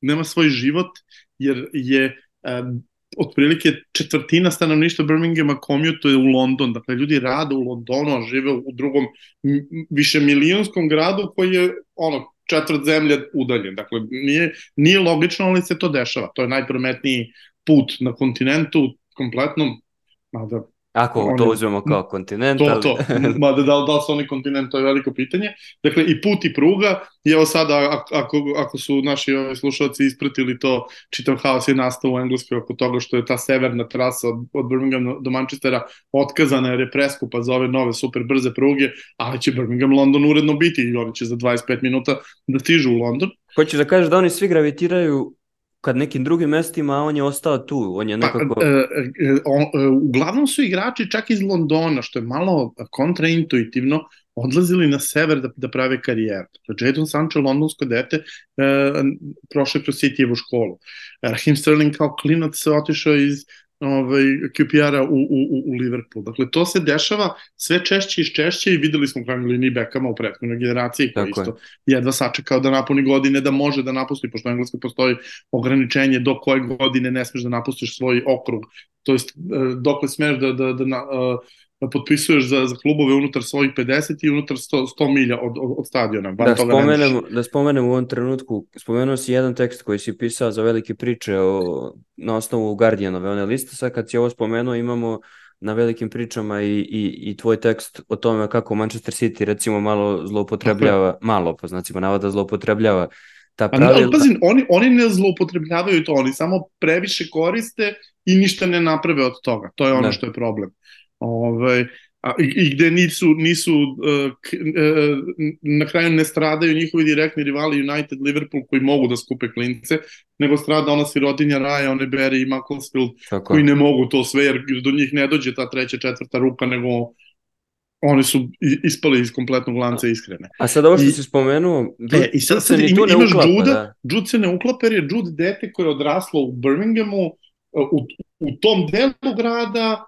[0.00, 0.90] nema svoj život,
[1.38, 2.82] jer je um,
[3.18, 6.72] otprilike četvrtina stanovništva Birminghama komjutuje u London.
[6.72, 9.04] Dakle, ljudi rade u Londonu, a žive u drugom
[9.90, 13.74] više milionskom gradu koji je ono, četvrt zemlje udaljen.
[13.74, 16.30] Dakle, nije, nije logično, ali se to dešava.
[16.34, 17.32] To je najprometniji
[17.66, 19.80] put na kontinentu, kompletnom,
[20.32, 20.62] mada
[20.94, 22.58] Ako oni, to uzmemo kao kontinent.
[22.58, 22.96] To, to.
[23.42, 25.52] Mada da, da li su oni kontinent, to je veliko pitanje.
[25.82, 30.86] Dakle, i put i pruga, i evo sada, ako, ako su naši slušalci ispratili to,
[31.10, 34.68] čitav haos je nastao u Engleskoj oko toga što je ta severna trasa od, od
[34.68, 39.52] Birmingham do Manchestera otkazana jer je preskupa za ove nove super brze pruge, ali će
[39.52, 43.30] Birmingham London uredno biti i oni će za 25 minuta da stižu u London.
[43.56, 45.34] Hoćeš da kažeš da oni svi gravitiraju
[45.84, 48.54] kad nekim drugim mestima, a on je ostao tu, on je pa, nekako...
[48.54, 48.86] Pa, e,
[49.44, 54.00] on, e, uglavnom su igrači čak iz Londona, što je malo kontraintuitivno,
[54.34, 56.46] odlazili na sever da, da prave karijeru.
[56.80, 59.02] Jadon Sancho, londonsko dete, e,
[59.52, 60.78] prošle kroz City-evu školu.
[61.22, 63.44] Raheem Sterling kao klinac se otišao iz
[63.80, 64.22] ovaj,
[64.56, 66.24] QPR-a u, u, u Liverpool.
[66.24, 70.14] Dakle, to se dešava sve češće i češće i videli smo krajnju liniji Bekama u
[70.14, 71.96] prethodnoj generaciji koji isto je.
[71.96, 75.16] jedva sačekao da napuni godine da može da napusti, pošto u Engleskoj postoji
[75.50, 78.62] ograničenje do koje godine ne smeš da napustiš svoj okrug,
[79.02, 79.34] to jest e,
[79.80, 81.02] dokle smeš da, da, da da
[81.90, 85.86] potpisuješ za, za klubove unutar svojih 50 i unutar 100, 100 milja od, od, od
[85.86, 86.32] stadiona.
[86.32, 90.50] da, toga spomenem, da spomenem u ovom trenutku, spomenuo si jedan tekst koji si pisao
[90.52, 95.20] za velike priče o, na osnovu Guardianove one liste, sad kad si ovo spomenuo imamo
[95.60, 100.26] na velikim pričama i, i, i tvoj tekst o tome kako Manchester City recimo malo
[100.26, 103.08] zloupotrebljava, malo po znacima navoda zloupotrebljava
[103.56, 103.90] ta pravila.
[103.90, 107.94] Ali, ali pazi, oni, oni ne zloupotrebljavaju to, oni samo previše koriste
[108.24, 109.70] i ništa ne naprave od toga.
[109.74, 110.12] To je ono da.
[110.12, 110.70] što je problem.
[111.24, 111.84] Ovaj,
[112.22, 115.18] a, i, gde nisu, nisu uh, k, uh,
[115.62, 119.98] na kraju ne stradaju njihovi direktni rivali United, Liverpool koji mogu da skupe klince,
[120.38, 123.44] nego strada ona sirotinja Raja, one Berry i Macclesfield Tako.
[123.44, 126.88] koji ne mogu to sve jer do njih ne dođe ta treća, četvrta ruka, nego
[128.02, 128.48] oni su
[128.84, 130.48] ispali iz kompletnog lanca iskrene.
[130.58, 133.30] A sad ovo što I, si spomenuo, Jude, e, i sad, sad se ima, imaš
[133.30, 133.92] uklapa, Jude, da.
[134.02, 137.26] Jude se ne uklapa jer je Jude dete koje je odraslo u Birminghamu,
[137.72, 138.06] u,
[138.38, 140.04] u tom delu grada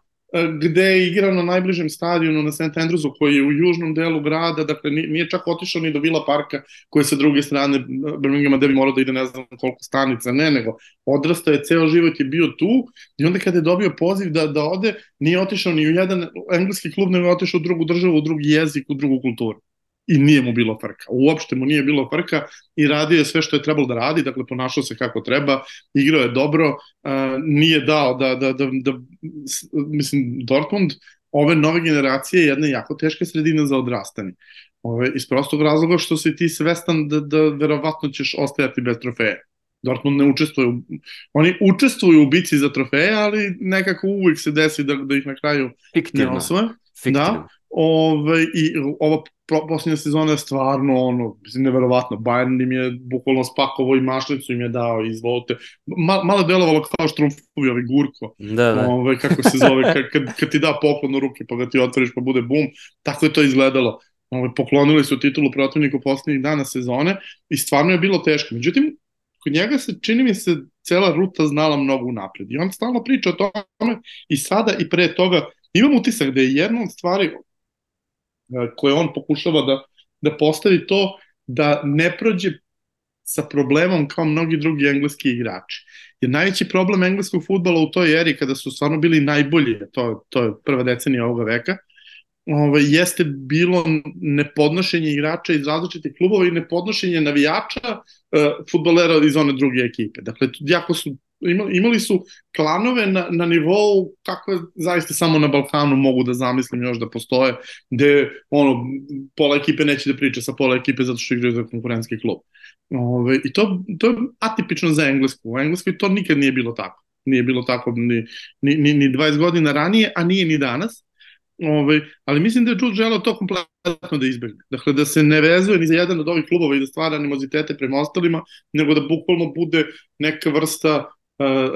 [0.60, 2.60] gde je igrao na najbližem stadionu na St.
[2.76, 6.62] Andrewsu koji je u južnom delu grada, dakle nije čak otišao ni do Vila Parka
[6.88, 7.78] koji je sa druge strane
[8.18, 11.86] Birminghama gde bi morao da ide ne znam koliko stanica, ne, nego odrastao je, ceo
[11.88, 12.86] život je bio tu
[13.18, 16.92] i onda kada je dobio poziv da, da ode, nije otišao ni u jedan engleski
[16.92, 19.65] klub, nego je otišao u drugu državu, u drugi jezik, u drugu kulturu
[20.06, 21.04] i nije mu bilo frka.
[21.08, 22.42] Uopšte mu nije bilo frka
[22.76, 25.60] i radio je sve što je trebalo da radi, dakle ponašao se kako treba,
[25.94, 27.10] igrao je dobro, uh,
[27.44, 28.92] nije dao da, da, da, da,
[29.72, 30.92] mislim, Dortmund
[31.32, 34.32] ove nove generacije je jedna jako teška sredina za odrastanje.
[34.82, 39.36] Ove, iz prostog razloga što si ti svestan da, da verovatno ćeš ostajati bez trofeja.
[39.82, 40.82] Dortmund ne učestvuje, u,
[41.32, 45.34] oni učestvuju u bici za trofeje, ali nekako uvijek se desi da, da ih na
[45.34, 46.30] kraju Fiktivno.
[46.30, 46.68] ne osvoje.
[47.02, 47.32] Fiktivno.
[47.32, 49.22] Da, Ove, I ova
[49.68, 52.16] posljednja sezona je stvarno ono, mislim, neverovatno.
[52.16, 55.56] Bayern im je bukvalno spakovo i mašnicu im je dao, izvolite.
[55.86, 58.34] Ma, malo delovalo kao štrumfovi, ovi gurko.
[58.38, 58.88] Da, da.
[58.88, 61.78] Ove, kako se zove, kad, kad, kad ti da poklon u ruke pa ga ti
[61.78, 62.66] otvoriš pa bude bum.
[63.02, 63.98] Tako je to izgledalo.
[64.30, 67.16] Ove, poklonili su titulu protivniku poslednjih dana sezone
[67.48, 68.54] i stvarno je bilo teško.
[68.54, 68.96] Međutim,
[69.42, 72.50] kod njega se, čini mi se, cela ruta znala mnogo napred.
[72.50, 73.98] I on stalno priča o tome
[74.28, 77.30] i sada i pre toga imam utisak da je jedna od stvari
[78.76, 79.82] koje on pokušava da,
[80.20, 82.50] da postavi to da ne prođe
[83.26, 85.86] sa problemom kao mnogi drugi engleski igrači.
[86.20, 90.42] Jer najveći problem engleskog futbala u toj eri kada su stvarno bili najbolji, to, to
[90.42, 91.76] je prva decenija ovoga veka,
[92.46, 99.52] ovaj, jeste bilo nepodnošenje igrača iz različitih klubova i nepodnošenje navijača uh, futbolera iz one
[99.52, 100.20] druge ekipe.
[100.22, 101.16] Dakle, jako su
[101.72, 102.24] imali, su
[102.56, 107.54] klanove na, na nivou kako zaista samo na Balkanu mogu da zamislim još da postoje,
[107.90, 108.84] gde ono,
[109.36, 112.38] pola ekipe neće da priča sa pola ekipe zato što igraju za konkurentski klub.
[112.90, 115.40] Ove, I to, to je atipično za Englesku.
[115.44, 117.04] U Engleskoj to nikad nije bilo tako.
[117.24, 118.24] Nije bilo tako ni,
[118.60, 121.04] ni, ni, ni 20 godina ranije, a nije ni danas.
[121.58, 124.64] Ove, ali mislim da je Jude želeo to kompletno da izbegne.
[124.70, 127.76] Dakle, da se ne vezuje ni za jedan od ovih klubova i da stvara animozitete
[127.76, 129.86] prema ostalima, nego da bukvalno bude
[130.18, 131.04] neka vrsta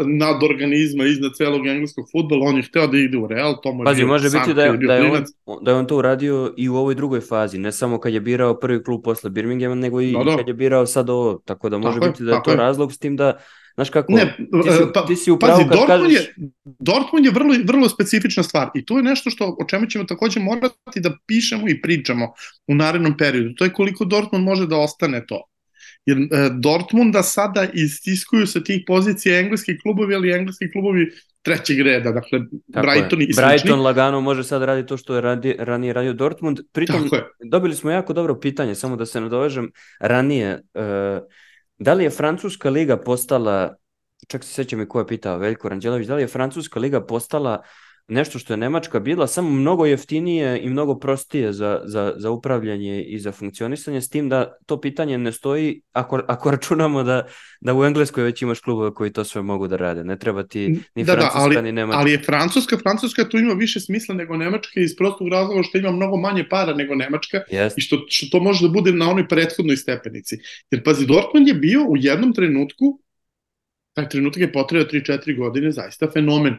[0.07, 3.85] nadorganizma iznad celog engleskog futbola, on je hteo da ide u Real, to mu je
[3.85, 5.25] Pazi, može biti da je, da, je on,
[5.63, 8.61] da je on to uradio i u ovoj drugoj fazi, ne samo kad je birao
[8.61, 10.37] prvi klub posle Birminghama, nego i, da, da.
[10.37, 12.57] kad je birao sad ovo, tako da može tako biti da je to je.
[12.57, 13.39] razlog s tim da
[13.75, 16.21] Znaš kako, ne, ti si, pa, ti si upravo pazi, kad Dortmund kažeš...
[16.21, 20.05] Je, Dortmund je vrlo, vrlo specifična stvar i to je nešto što, o čemu ćemo
[20.05, 22.33] takođe morati da pišemo i pričamo
[22.67, 23.55] u narednom periodu.
[23.55, 25.50] To je koliko Dortmund može da ostane to
[26.07, 31.11] jer e, Dortmunda sada istiskuju sa tih pozicija engleski klubovi, ali engleski klubovi
[31.43, 32.39] trećeg reda, dakle
[32.73, 33.27] Tako Brighton je.
[33.27, 33.49] i slični.
[33.49, 36.61] Brighton lagano može sad raditi to što je radi, ranije radio Dortmund.
[36.73, 37.11] Pritom
[37.53, 40.83] dobili smo jako dobro pitanje, samo da se nadovežem, ranije, uh,
[41.79, 43.75] da li je Francuska liga postala,
[44.29, 47.63] čak se sećam i ko je pitao, Veljko Ranđelović, da li je Francuska liga postala
[48.11, 53.03] nešto što je Nemačka bila, samo mnogo jeftinije i mnogo prostije za, za, za upravljanje
[53.03, 57.27] i za funkcionisanje, s tim da to pitanje ne stoji ako, ako računamo da,
[57.61, 60.05] da u Engleskoj već imaš klubove koji to sve mogu da rade.
[60.05, 61.99] Ne treba ti ni da, Francuska da, ali, ni Nemačka.
[61.99, 65.91] Ali je Francuska, Francuska tu ima više smisla nego Nemačka iz prostog razloga što ima
[65.91, 67.71] mnogo manje para nego Nemačka yes.
[67.77, 70.39] i što, što to može da bude na onoj prethodnoj stepenici.
[70.71, 73.01] Jer pazi, Dortmund je bio u jednom trenutku
[73.93, 76.57] taj trenutak je potrebao 3-4 godine, zaista fenomen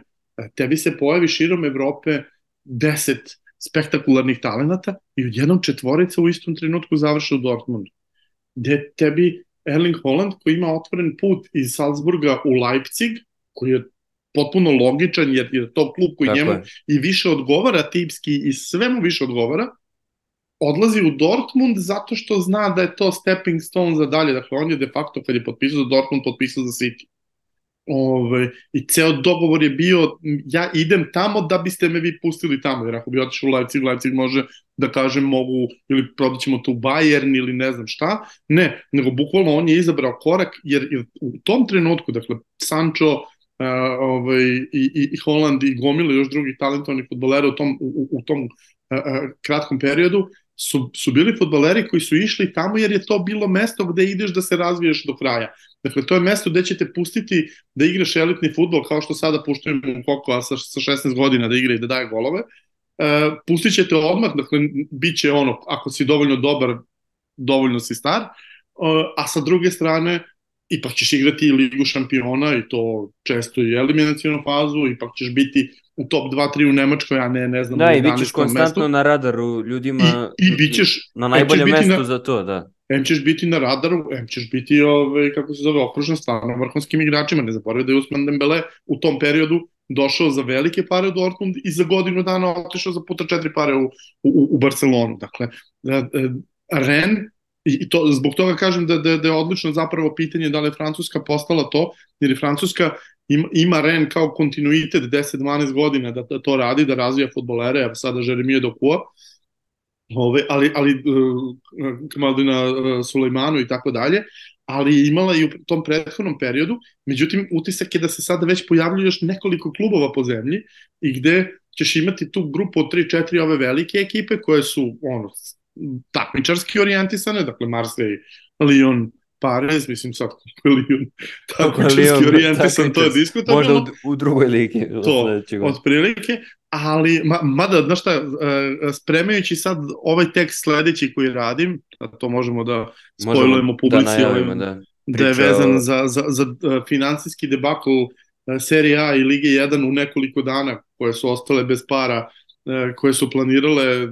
[0.55, 2.23] tebi se pojavi širom Evrope
[2.63, 3.37] deset
[3.69, 7.91] spektakularnih talenata i odjednom četvorica u istom trenutku završe u Dortmundu.
[8.55, 13.11] Gde tebi Erling Holland koji ima otvoren put iz Salzburga u Leipzig,
[13.53, 13.83] koji je
[14.33, 16.63] potpuno logičan jer je to klub koji Tako njemu je.
[16.87, 19.67] i više odgovara tipski i sve mu više odgovara,
[20.59, 24.33] odlazi u Dortmund zato što zna da je to stepping stone za dalje.
[24.33, 27.05] Dakle, on je de facto, kad je potpisao za Dortmund, potpisao za City.
[27.93, 32.85] Ove, I ceo dogovor je bio, ja idem tamo da biste me vi pustili tamo,
[32.85, 34.45] jer ako bi otišao u Leipzig, Leipzig može
[34.77, 39.55] da kažem mogu, ili prodaćemo to u Bayern ili ne znam šta, ne, nego bukvalno
[39.55, 40.87] on je izabrao korak, jer,
[41.21, 43.17] u tom trenutku, dakle, Sancho,
[43.61, 43.67] Uh,
[43.99, 48.21] ovaj, i, i, i Holland i gomile još drugih talentovnih futbolera u tom, u, u
[48.21, 48.49] tom uh,
[49.45, 53.85] kratkom periodu su, su bili futboleri koji su išli tamo jer je to bilo mesto
[53.85, 55.53] gde ideš da se razviješ do kraja.
[55.83, 60.03] Dakle, to je mesto gde ćete pustiti da igraš elitni futbol, kao što sada puštujemo
[60.05, 64.31] Kokoa sa, sa 16 godina da igra i da daje golove, uh, pustit ćete odmah,
[64.35, 64.59] dakle,
[64.91, 66.77] bit će ono, ako si dovoljno dobar,
[67.37, 70.19] dovoljno si star, uh, a sa druge strane,
[70.69, 75.69] ipak ćeš igrati i Ligu šampiona i to često i eliminacijonu fazu, ipak ćeš biti
[76.01, 78.89] u top 2-3 u Nemačkoj, a ne, ne znam, da, i bit ćeš konstantno mestu.
[78.89, 82.71] na radaru ljudima I, i bit ćeš, na najboljem mestu na, za to, da.
[82.89, 87.01] Em ćeš biti na radaru, em ćeš biti, ovaj, kako se zove, okružen stvarno vrhunskim
[87.01, 87.41] igračima.
[87.41, 89.59] Ne zaboravim da je Usman Dembele u tom periodu
[89.89, 93.75] došao za velike pare u Dortmund i za godinu dana otišao za puta četiri pare
[93.75, 93.85] u,
[94.23, 95.17] u, u Barcelonu.
[95.19, 95.47] Dakle,
[95.83, 96.29] da, da,
[96.71, 97.17] Ren
[97.65, 100.73] I to, zbog toga kažem da, da, da je odlično zapravo pitanje da li je
[100.73, 102.89] Francuska postala to, jer je Francuska
[103.53, 108.19] ima, Ren kao kontinuitet 10-12 godina da, da to radi, da razvija futbolere, evo sada
[108.19, 108.99] Jeremije Dokua,
[110.15, 111.55] ove, ali, ali uh,
[112.13, 114.23] Kamaldina uh, Sulejmanu i tako dalje,
[114.65, 119.05] ali imala i u tom prethodnom periodu, međutim utisak je da se sada već pojavljuju
[119.05, 120.61] još nekoliko klubova po zemlji
[121.01, 125.29] i gde ćeš imati tu grupu od 3-4 ove velike ekipe koje su ono,
[126.11, 128.17] takmičarski orijentisane, dakle Marseille,
[128.59, 129.09] Lyon,
[129.41, 131.09] Paris, mislim sad kako je Lyon
[131.57, 133.73] takmičarski orijentisan, to je diskutabilno.
[133.73, 134.87] Možda u, u drugoj ligi.
[135.03, 136.37] To, otprilike,
[136.69, 142.29] ali, ma, mada, znaš šta, e, spremajući sad ovaj tekst sledeći koji radim, a to
[142.29, 146.81] možemo da spojlujemo da publici, da, najavimo, da, da je vezan za, za, za e,
[146.87, 151.79] finansijski debakl e, Serije A i Lige 1 u nekoliko dana koje su ostale bez
[151.89, 152.29] para
[152.95, 154.07] koje su planirale,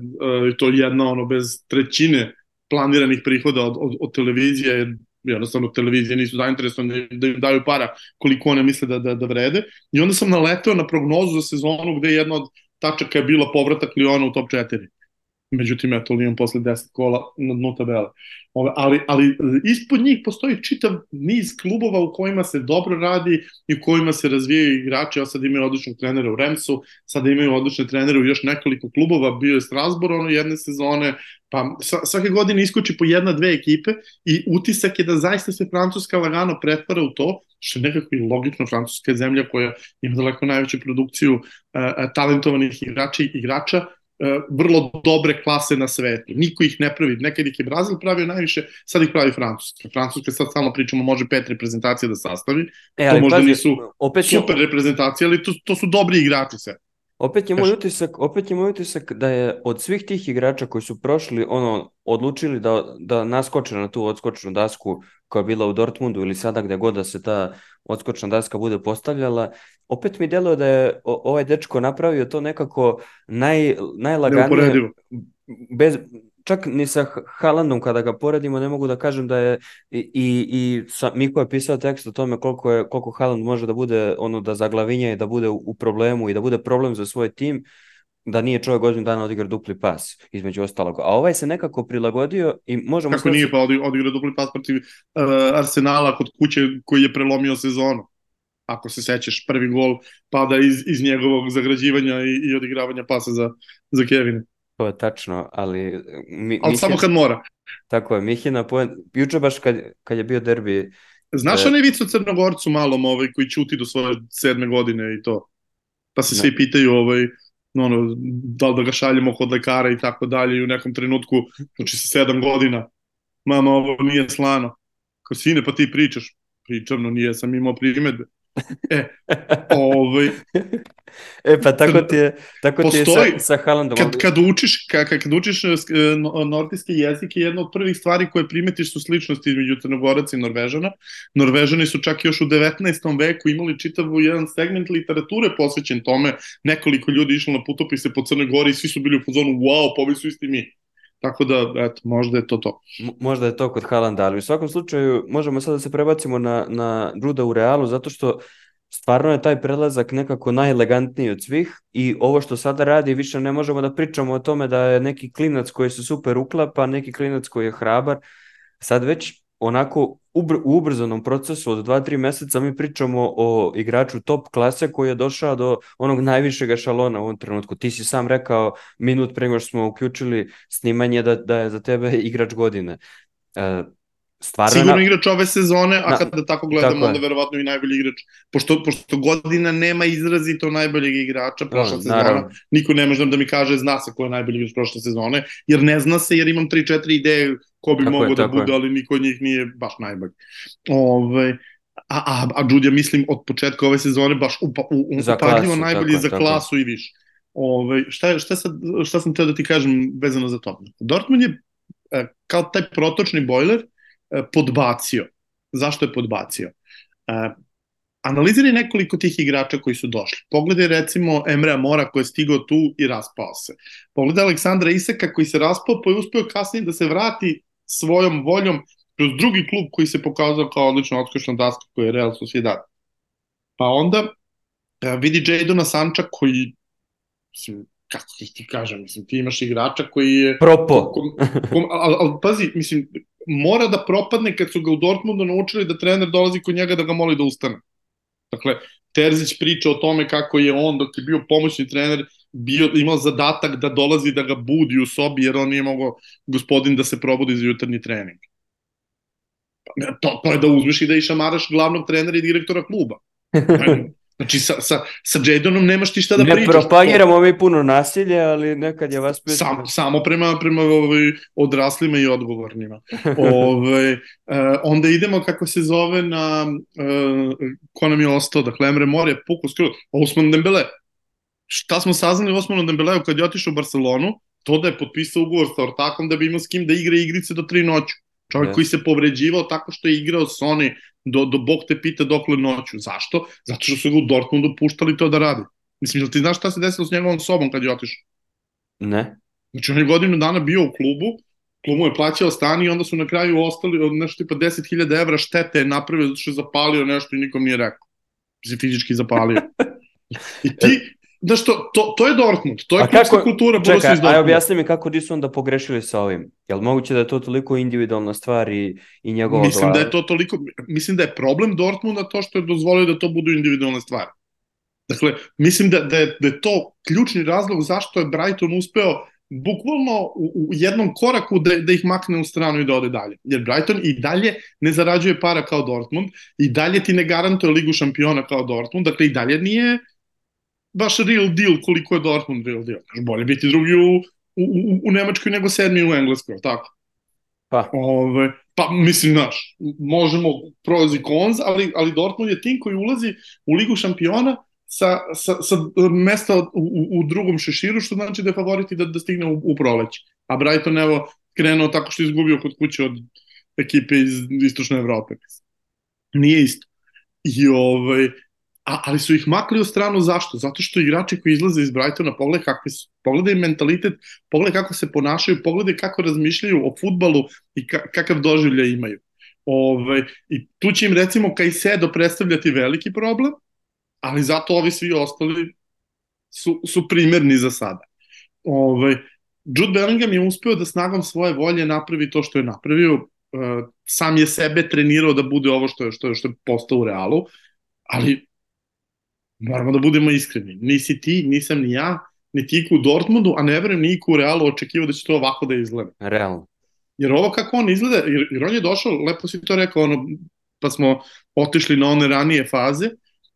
[0.51, 2.33] i to jedna ono bez trećine
[2.69, 8.49] planiranih prihoda od, od, od televizije, jednostavno televizije nisu zainteresovane da im daju para koliko
[8.49, 9.63] one misle da, da, da vrede.
[9.91, 13.89] I onda sam naleteo na prognozu za sezonu gde jedna od tačaka je bila povratak
[13.97, 14.87] Liona u top 4
[15.51, 18.07] međutim, eto, Lyon posle 10 kola na dnu tabele.
[18.53, 23.73] Ove, ali, ali ispod njih postoji čitav niz klubova u kojima se dobro radi i
[23.73, 27.87] u kojima se razvijaju igrači, a sad imaju odličnog trenera u Remsu, sad imaju odlične
[27.87, 31.13] trenere u još nekoliko klubova, bio je Strasbourg ono jedne sezone,
[31.49, 33.91] pa svake godine iskoči po jedna, dve ekipe
[34.25, 38.19] i utisak je da zaista se Francuska lagano pretvara u to, što je nekako i
[38.19, 41.41] logično, Francuska je zemlja koja ima daleko najveću produkciju uh,
[42.15, 43.85] talentovanih igrača igrača,
[44.49, 46.33] vrlo dobre klase na svetu.
[46.35, 47.15] Niko ih ne pravi.
[47.19, 49.89] Nekad ih je Brazil pravio najviše, sad ih pravi Francuska.
[49.93, 52.69] Francuska sad stalno pričamo može pet reprezentacija da sastavi.
[52.97, 54.65] E, ali, to možda pazi, nisu opet super je...
[54.65, 56.75] reprezentacije, ali to, to su dobri igrači sve.
[57.19, 60.81] Opet je moj utisak, opet je moj utisak da je od svih tih igrača koji
[60.81, 65.73] su prošli, ono, odlučili da, da naskoče na tu odskočnu dasku koja je bila u
[65.73, 69.51] Dortmundu ili sada gde god da se ta odskočna daska bude postavljala,
[69.87, 74.89] opet mi deluje da je ovaj dečko napravio to nekako naj, najlaganije,
[75.77, 75.97] bez,
[76.43, 77.05] čak ni sa
[77.39, 79.59] Haalandom kada ga poredimo ne mogu da kažem da je
[79.91, 83.67] i, i, i sa, Miko je pisao tekst o tome koliko, je, koliko Haaland može
[83.67, 86.95] da bude ono da zaglavinja i da bude u, u problemu i da bude problem
[86.95, 87.63] za svoj tim
[88.31, 90.99] da nije čovjek godinu dana odigra dupli pas, između ostalog.
[90.99, 93.15] A ovaj se nekako prilagodio i možemo...
[93.15, 98.07] Kako nije pa odigra dupli pas protiv uh, Arsenala kod kuće koji je prelomio sezonu?
[98.65, 99.97] Ako se sećaš, prvi gol
[100.29, 103.49] pada iz, iz njegovog zagrađivanja i, i odigravanja pasa za,
[103.91, 104.41] za Kevina.
[104.77, 106.03] To je tačno, ali...
[106.27, 107.41] Mi, ali samo kad mora.
[107.87, 108.89] Tako je, Mihina, poen...
[109.13, 110.91] juče baš kad, kad je bio derbi...
[111.31, 115.47] Znaš onaj vic o Crnogorcu malom ovaj, koji čuti do svoje sedme godine i to?
[116.13, 116.41] Pa se ne.
[116.41, 117.27] svi pitaju ovaj,
[117.85, 118.15] ono,
[118.59, 121.35] da li da ga šaljemo kod lekara i tako dalje i u nekom trenutku,
[121.75, 122.87] znači sa sedam godina,
[123.45, 124.75] mama, ovo nije slano.
[125.23, 126.35] Kao sine, pa ti pričaš.
[126.67, 128.25] Pričam, no nije, sam imao primedbe.
[128.89, 129.07] E,
[129.69, 130.27] ovaj,
[131.43, 133.97] e pa tako ti je, tako postoji, ti je sa, sa Haalandom.
[133.97, 135.67] Kad, kad učiš, kad, kad učiš e,
[136.45, 140.91] nordijski jezik je jedna od prvih stvari koje primetiš su sličnosti između Crnogoraca i Norvežana.
[141.33, 143.19] Norvežani su čak još u 19.
[143.19, 146.33] veku imali čitavu jedan segment literature posvećen tome.
[146.63, 149.93] Nekoliko ljudi išlo na putopise po Crnoj Gori i svi su bili u fazonu wow,
[149.95, 150.79] pa ovi su isti mi.
[151.19, 152.81] Tako da, eto, možda je to to.
[153.19, 156.65] Možda je to kod Haalanda, ali u svakom slučaju možemo sad da se prebacimo na,
[156.69, 158.39] na Ruda u Realu, zato što
[158.89, 163.51] stvarno je taj prelazak nekako najelegantniji od svih i ovo što sada radi više ne
[163.51, 167.47] možemo da pričamo o tome da je neki klinac koji se super uklapa, neki klinac
[167.47, 168.17] koji je hrabar.
[168.79, 174.47] Sad već onako ubr u ubrzanom procesu od 2-3 meseca mi pričamo o igraču top
[174.47, 177.75] klase koji je došao do onog najvišeg šalona u ovom trenutku.
[177.75, 181.79] Ti si sam rekao minut pre nego što smo uključili snimanje da, da je za
[181.79, 182.97] tebe igrač godine.
[183.55, 183.83] E,
[184.43, 185.03] stvarno sigurno na...
[185.03, 186.17] igrač ove sezone, a na...
[186.17, 188.21] kada tako gledamo, tako onda verovatno i najbolji igrač.
[188.51, 192.49] Pošto, pošto godina nema izrazito najboljeg igrača prošla no, sezona, naravno.
[192.71, 195.83] niko ne može da mi kaže zna se ko je najbolji igrač prošle sezone, jer
[195.83, 198.75] ne zna se, jer imam 3-4 ideje ko bi mogao da bude, je.
[198.75, 200.31] ali niko od njih nije baš najbolji.
[200.89, 201.57] Ove,
[202.07, 206.29] a, a, a Đudja, mislim, od početka ove sezone baš upa, u, upadljivo najbolji za
[206.29, 207.13] klasu i više.
[207.53, 208.71] Ove, šta, šta, sad,
[209.05, 210.81] šta sam teo da ti kažem vezano za to?
[210.99, 211.61] Dortmund je
[212.11, 213.85] e, kao taj protočni bojler e,
[214.53, 215.27] podbacio.
[215.71, 216.71] Zašto je podbacio?
[217.27, 217.49] E,
[218.21, 220.37] analiziraj nekoliko tih igrača koji su došli.
[220.49, 223.73] Pogledaj recimo Emrea Mora koji je stigao tu i raspao se.
[224.13, 228.81] Pogledaj Aleksandra Iseka koji se raspao pa je uspeo kasnije da se vrati svojom voljom
[229.15, 232.77] kroz drugi klub koji se pokazao kao odlična odskočna daska koji je Real Sociedad.
[233.75, 234.27] Pa onda
[235.19, 236.73] vidi Jadona Sanča koji
[237.51, 240.59] mislim, kako ti ti kažem, mislim, ti imaš igrača koji je...
[240.59, 241.11] Propo.
[241.11, 243.07] Kom, ali, ali, pazi, mislim,
[243.49, 247.03] mora da propadne kad su ga u Dortmundu naučili da trener dolazi kod njega da
[247.03, 247.79] ga moli da ustane.
[248.51, 248.75] Dakle,
[249.11, 253.75] Terzić priča o tome kako je on, dok je bio pomoćni trener, bio, imao zadatak
[253.75, 256.15] da dolazi da ga budi u sobi, jer on nije mogao
[256.47, 258.39] gospodin da se probudi za jutarnji trening.
[260.21, 263.15] To, to je da uzmeš i da išamaraš glavnog trenera i direktora kluba.
[264.39, 266.67] Znači, sa, sa, sa Jadonom nemaš ti šta da ne pričaš.
[266.67, 269.41] Ne propagiramo mi puno nasilje, ali nekad je vas...
[269.45, 273.01] Sam, samo prema, prema ovaj, odraslima i odgovornima.
[273.37, 274.19] Ove, ovaj, uh,
[274.83, 276.65] onda idemo, kako se zove, na...
[276.67, 277.53] Uh,
[277.93, 278.61] ko nam je ostao?
[278.61, 279.89] Dakle, Emre Mor je puku skoro.
[280.11, 280.83] Osman Dembele.
[281.67, 284.39] Šta smo saznali Osmanu Dembeleu kad je otišao u Barcelonu?
[284.63, 287.53] To da je potpisao ugovor sa Ortakom da bi imao s kim da igra igrice
[287.53, 288.15] do tri noću.
[288.51, 288.73] Čovjek yes.
[288.73, 290.93] koji se povređivao tako što je igrao Sony
[291.25, 292.99] do, do Bog te pita dokle noću.
[292.99, 293.47] Zašto?
[293.65, 295.63] Zato što su ga u Dortmundu puštali to da radi.
[296.01, 298.23] Mislim, jel ti znaš šta se desilo s njegovom sobom kad je otišao?
[298.99, 299.35] Ne.
[299.71, 301.37] Znači, on je godinu dana bio u klubu,
[301.85, 305.21] klub mu je plaćao stan i onda su na kraju ostali od nešto tipa 10.000
[305.21, 308.07] evra štete napravio zato što je zapalio nešto i nikom nije rekao.
[308.65, 309.61] Mislim, fizički zapalio.
[310.67, 314.29] I ti, Da što, to, to je Dortmund, to je klubska kultura Čekaj, iz Dortmunda.
[314.29, 316.51] Aj objasni mi kako di su onda pogrešili sa ovim.
[316.67, 319.93] Jel moguće da je to toliko individualna stvar i, i njegova mislim glava?
[319.93, 323.29] da je to toliko, mislim da je problem Dortmunda to što je dozvolio da to
[323.29, 324.29] budu individualne stvari.
[325.09, 330.21] Dakle, mislim da, da, je, da je to ključni razlog zašto je Brighton uspeo bukvalno
[330.35, 333.37] u, u jednom koraku da, da ih makne u stranu i da ode dalje.
[333.43, 337.93] Jer Brighton i dalje ne zarađuje para kao Dortmund, i dalje ti ne garantuje ligu
[337.93, 339.97] šampiona kao Dortmund, dakle i dalje nije
[340.93, 342.99] baš real deal koliko je Dortmund real deal.
[343.21, 344.17] Bolje biti drugi u,
[344.55, 346.95] u, u Nemačkoj nego sedmi u Engleskoj, tako?
[347.69, 347.89] Pa.
[347.93, 350.49] Ove, pa mislim, znaš, možemo
[350.83, 353.33] pros i cons, ali, ali Dortmund je tim koji ulazi
[353.65, 355.75] u Ligu šampiona sa, sa, sa
[356.09, 359.61] mesta u, u, u drugom šeširu, što znači da je favoriti da, da stigne u,
[359.63, 360.21] u proleće.
[360.47, 363.11] A Brighton, evo, krenuo tako što je izgubio kod kuće od
[363.77, 364.33] ekipe iz
[364.65, 365.35] Istočne Evrope.
[366.33, 366.87] Nije isto.
[367.43, 368.29] I ovaj,
[368.89, 370.57] a, ali su ih makli u stranu zašto?
[370.57, 374.13] Zato što igrači koji izlaze iz Brightona pogledaj kakvi su, pogledaj mentalitet,
[374.49, 377.43] pogledaj kako se ponašaju, pogledaj kako razmišljaju o futbalu
[377.75, 379.19] i ka, kakav doživlja imaju.
[379.65, 383.53] Ove, I tu će im recimo Kajsedo predstavljati veliki problem,
[384.19, 385.73] ali zato ovi svi ostali
[386.49, 388.01] su, su primerni za sada.
[388.63, 389.17] Ove,
[389.65, 394.37] Jude Bellingham je uspeo da snagom svoje volje napravi to što je napravio, uh, sam
[394.37, 397.45] je sebe trenirao da bude ovo što je, što je, što je postao u realu,
[398.03, 398.48] ali
[399.59, 400.77] moramo da budemo iskreni.
[400.81, 402.19] Nisi ti, nisam ni ja,
[402.53, 405.65] ni ti u Dortmundu, a ne verujem ni u Realu očekivao da će to ovako
[405.65, 406.11] da izgleda.
[406.19, 406.67] Realno.
[407.17, 410.25] Jer ovo kako on izgleda, jer, jer on je došao, lepo si to rekao, ono,
[410.79, 411.19] pa smo
[411.55, 413.09] otišli na one ranije faze,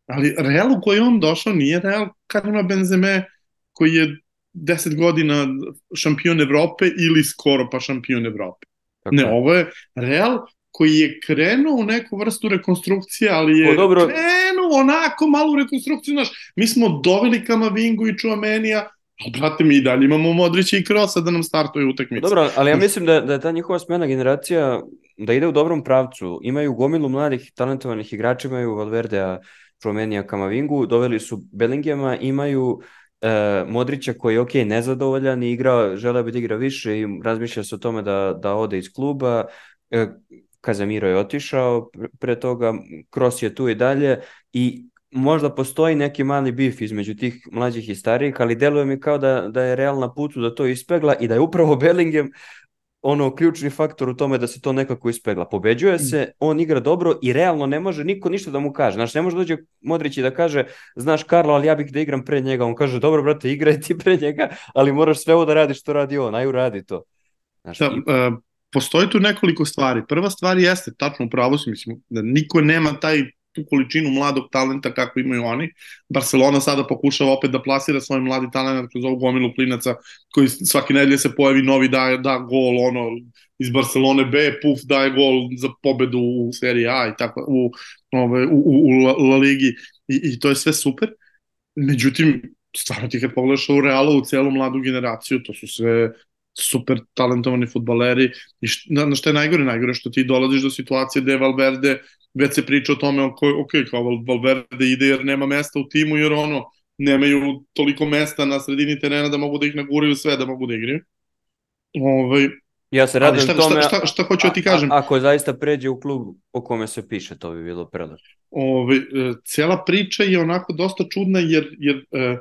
[0.06, 3.24] ali Real u koji on došao nije Real Karima Benzeme
[3.72, 4.16] koji je
[4.54, 5.46] 10 godina
[5.94, 8.66] šampion Evrope ili skoro pa šampion Evrope.
[9.02, 9.16] Tako.
[9.16, 10.38] Ne, ovo je Real
[10.76, 14.06] koji je krenuo u neku vrstu rekonstrukcije, ali je o, dobro.
[14.06, 18.80] krenuo onako malu rekonstrukciju, znaš, mi smo doveli Kamavingu i Čuamenija,
[19.26, 22.20] a brate, mi i dalje imamo Modrića i Krosa da nam startuju utakmice.
[22.20, 24.80] Dobro, ali ja mislim da, da je ta njihova smena generacija
[25.16, 26.40] da ide u dobrom pravcu.
[26.42, 29.38] Imaju gomilu mladih talentovanih igrača, imaju Valverdea,
[29.82, 32.80] Čuamenija, Kamavingu, doveli su Bellingema, imaju
[33.20, 37.64] e, Modrića koji je ok, nezadovoljan i igra, žele bi da igra više i razmišlja
[37.64, 39.44] se o tome da, da ode iz kluba.
[39.90, 40.06] E,
[40.64, 42.74] Kazamiro je otišao pre toga,
[43.10, 44.20] Kroos je tu i dalje
[44.52, 49.18] i možda postoji neki mali bif između tih mlađih i starijih, ali deluje mi kao
[49.18, 52.30] da, da je Real na putu da to ispegla i da je upravo Bellingham
[53.02, 55.44] ono ključni faktor u tome da se to nekako ispegla.
[55.48, 58.94] Pobeđuje se, on igra dobro i realno ne može niko ništa da mu kaže.
[58.94, 60.64] Znaš, ne može dođe Modrić i da kaže,
[60.96, 62.64] znaš Karlo, ali ja bih da igram pre njega.
[62.64, 65.92] On kaže, dobro brate, igraj ti pre njega, ali moraš sve ovo da radiš što
[65.92, 67.02] radi on, aj uradi to.
[67.62, 67.88] Znaš, da, i...
[67.88, 68.38] uh,
[68.74, 70.02] postoji tu nekoliko stvari.
[70.08, 73.22] Prva stvar jeste, tačno pravo si, mislim, da niko nema taj
[73.54, 75.68] tu količinu mladog talenta kako imaju oni.
[76.08, 79.94] Barcelona sada pokušava opet da plasira svoj mladi talent kroz ovu gomilu klinaca
[80.34, 83.08] koji svaki nedelje se pojavi novi da, da gol ono
[83.58, 87.70] iz Barcelone B, puf daje gol za pobedu u seriji A i tako u,
[88.12, 88.82] ove, u, u,
[89.18, 89.74] u La Ligi
[90.08, 91.12] I, i to je sve super.
[91.76, 96.12] Međutim, stvarno ti kad pogledaš u Realu, u celu mladu generaciju, to su sve
[96.54, 98.30] super talentovani futbaleri
[98.60, 99.64] i št, na, šta je najgore?
[99.64, 101.98] Najgore što ti dolaziš do situacije gde Valverde
[102.34, 106.16] već se priča o tome, ok, ok, kao Valverde ide jer nema mesta u timu,
[106.16, 106.64] jer ono,
[106.98, 110.74] nemaju toliko mesta na sredini terena da mogu da ih naguraju sve da mogu da
[110.74, 111.00] igraju.
[111.94, 112.48] Ovaj,
[112.94, 114.92] Ja se radim šta, tome, šta, šta, šta hoću da ti kažem?
[114.92, 118.22] a, ako zaista pređe u klub o kome se piše, to bi bilo prelepo.
[118.50, 119.02] Ovaj, e,
[119.44, 122.36] cijela priča je onako dosta čudna jer, jer e,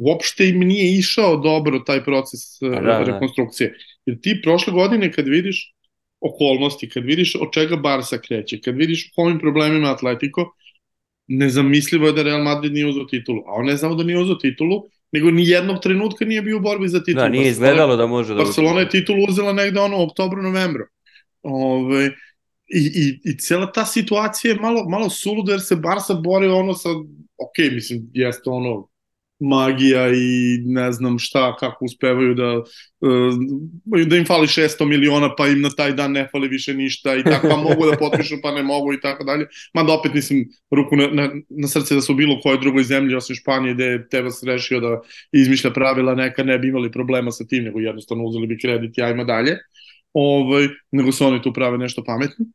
[0.00, 3.04] uopšte im nije išao dobro taj proces e, da, da.
[3.04, 3.74] rekonstrukcije.
[4.06, 5.74] Jer ti prošle godine kad vidiš
[6.20, 10.46] okolnosti, kad vidiš od čega Barca kreće, kad vidiš u kojim problemima Atletico,
[11.28, 13.42] nezamislivo je da Real Madrid nije uzeo titulu.
[13.46, 14.82] A on ne samo da nije uzeo titulu,
[15.12, 17.22] nego ni jednog trenutka nije bio u borbi za titulu.
[17.22, 18.42] Da, nije Barcelona- izgledalo da može da...
[18.44, 20.84] Barcelona je titulu uzela negde ono u oktobru, novembru.
[21.42, 22.06] Ove,
[22.68, 26.74] i, i, I cijela ta situacija je malo, malo suluda jer se Barca bori ono
[26.74, 26.88] sa,
[27.38, 28.88] ok, mislim, jeste ono
[29.40, 32.56] magija i ne znam šta, kako uspevaju da,
[33.00, 37.16] uh, da im fali 600 miliona pa im na taj dan ne fali više ništa
[37.16, 39.46] i tako, pa mogu da potpišu pa ne mogu i tako dalje.
[39.74, 43.36] Mada opet mislim ruku na, na, na srce da su bilo kojoj drugoj zemlji osim
[43.36, 45.00] Španije gde je Tebas rešio da
[45.32, 49.02] izmišlja pravila neka ne bi imali problema sa tim, nego jednostavno uzeli bi kredit i
[49.02, 49.56] ajmo dalje.
[50.12, 52.46] Ovaj, nego se oni tu prave nešto pametni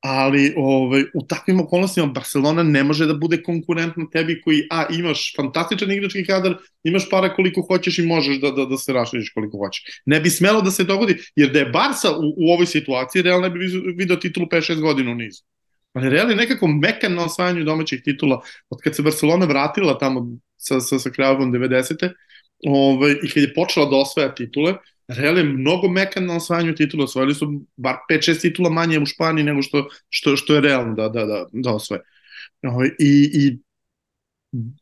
[0.00, 5.34] ali ovaj, u takvim okolnostima Barcelona ne može da bude konkurentna tebi koji, a, imaš
[5.36, 9.58] fantastičan igrački kadar, imaš para koliko hoćeš i možeš da, da, da se raširiš koliko
[9.58, 10.00] hoćeš.
[10.06, 13.40] Ne bi smelo da se dogodi, jer da je Barca u, u ovoj situaciji, Real
[13.40, 13.58] ne bi
[13.96, 15.42] video titulu 5-6 godina u nizu.
[15.92, 18.40] Ali Real je nekako mekan na osvajanju domaćih titula.
[18.70, 22.10] Od kad se Barcelona vratila tamo sa, sa, sa kravom 90.
[22.66, 24.74] Ovaj, i kad je počela da osvaja titule,
[25.08, 29.44] Real je mnogo mekan na osvajanju titula, osvojili su bar 5-6 titula manje u Španiji
[29.44, 32.00] nego što, što, što je realno da, da, da, da osvoje.
[32.62, 33.58] Ovaj, I, I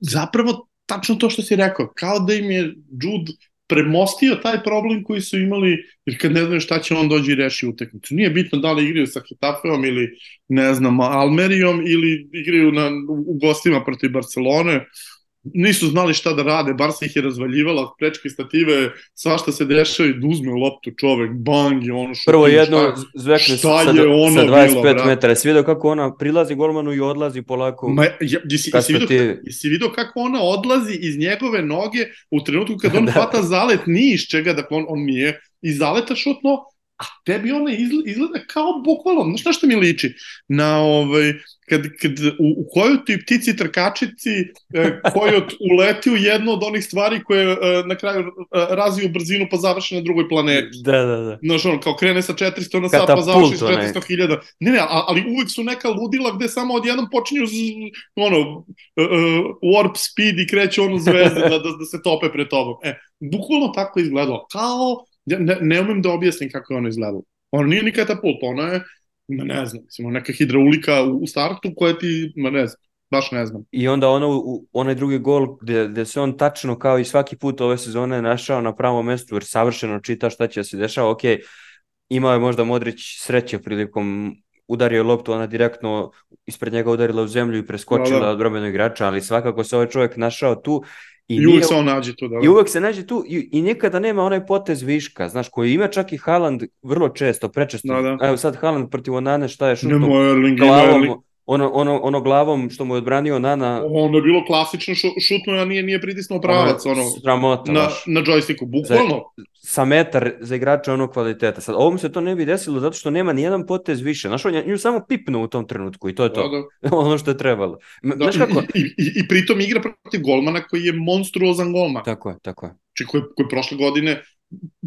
[0.01, 3.33] zapravo tačno to što si rekao, kao da im je Jude
[3.66, 7.35] premostio taj problem koji su imali, jer kad ne znaju šta će on dođi i
[7.35, 8.14] reši utakmicu.
[8.14, 10.09] Nije bitno da li igraju sa Getafeom ili,
[10.49, 12.91] ne znam, Almerijom ili igraju na,
[13.27, 14.87] u gostima protiv Barcelone,
[15.45, 18.76] nisu znali šta da rade, bar se ih je razvaljivala, prečke stative,
[19.14, 22.30] svašta se dešava i da uzme loptu čovek, bang i ono što...
[22.30, 22.78] Prvo jedno
[23.14, 25.05] zvekne šta sa, sa 25 bilo, brate?
[25.05, 25.34] metara.
[25.34, 27.88] Si vidio kako ona prilazi golmanu i odlazi polako.
[27.88, 28.11] Ma, ja,
[28.45, 31.99] jesi, jesi, vidio, ti- jesi vidio kako ona odlazi iz njegove noge
[32.30, 33.12] u trenutku kad on Da.
[33.12, 36.59] hvata zalet ni iz čega, dakle on, on nije iz zaleta šutno,
[37.05, 37.70] a tebi ona
[38.05, 40.14] izgleda, kao bukvalno, znaš na što mi liči?
[40.48, 41.32] Na ovaj,
[41.68, 44.30] kad, kad u, u koju ti ptici trkačici
[44.74, 48.30] e, koji od, uleti u jednu od onih stvari koje e, na kraju e,
[48.70, 50.78] razviju brzinu pa završi na drugoj planeti.
[50.84, 51.38] Da, da, da.
[51.42, 53.86] Znaš, ono, kao krene sa 400 na sat, pa završi s onaj.
[53.86, 54.38] 400.000.
[54.61, 57.52] Ne, ne, ali uvek su neka ludila gde samo odjednom počinju, z,
[58.16, 58.64] ono, uh,
[59.62, 62.74] warp speed i kreće ono zvezde da, da, da se tope pred tobom.
[62.82, 64.46] E, bukvalno tako izgledalo.
[64.52, 67.22] Kao, ja ne, ne umem da objasnim kako je ono izgledalo.
[67.51, 68.83] Ono nije ni katapult, ono je,
[69.29, 73.31] ma ne znam, mislim, neka hidraulika u, u startu koja ti, ma ne znam, baš
[73.33, 73.64] ne znam.
[73.70, 77.37] I onda ono, u, onaj drugi gol gde, gde se on tačno kao i svaki
[77.37, 81.11] put ove sezone našao na pravom mestu jer savršeno čita šta će da se dešava.
[81.11, 81.20] Ok,
[82.09, 84.37] imao je možda Modrić sreće prilikom
[84.68, 86.11] udario je loptu, ona direktno
[86.47, 88.31] ispred njega udarila u zemlju i preskočila Da, da.
[88.31, 90.83] od odbrambenog igrača, ali svakako se ovaj čovjek našao tu
[91.29, 92.29] i, I, nije- uvek se on nađe tu.
[92.29, 95.72] Da, I uvek se nađe tu i, i nikada nema onaj potez viška, znaš, koji
[95.72, 97.95] ima čak i Haaland vrlo često, prečesto.
[97.95, 98.27] Da, da.
[98.27, 101.14] Evo sad Haaland protiv Onane šta je šuto Nemo Erling, glavom, Erling.
[101.47, 105.53] Ono, ono, ono glavom što mu je odbranio Nana, Ono je bilo klasično šu, šutno,
[105.53, 109.22] a nije, nije pritisnuo pravac, ono, sramota, na, na joysticku, bukvalno.
[109.55, 111.61] sa metar za igrača onog kvaliteta.
[111.61, 114.28] Sad, ovom se to ne bi desilo zato što nema ni jedan potez više.
[114.28, 116.68] Znaš, on je nju samo pipnuo u tom trenutku i to je Da, to.
[116.82, 116.97] da.
[116.97, 117.78] ono što je trebalo.
[118.03, 118.61] Da, Znaš kako?
[118.74, 122.05] i, i, i, pritom igra protiv golmana koji je monstruozan golman.
[122.05, 122.72] Tako je, tako je.
[122.72, 124.22] Znači koji, koji prošle godine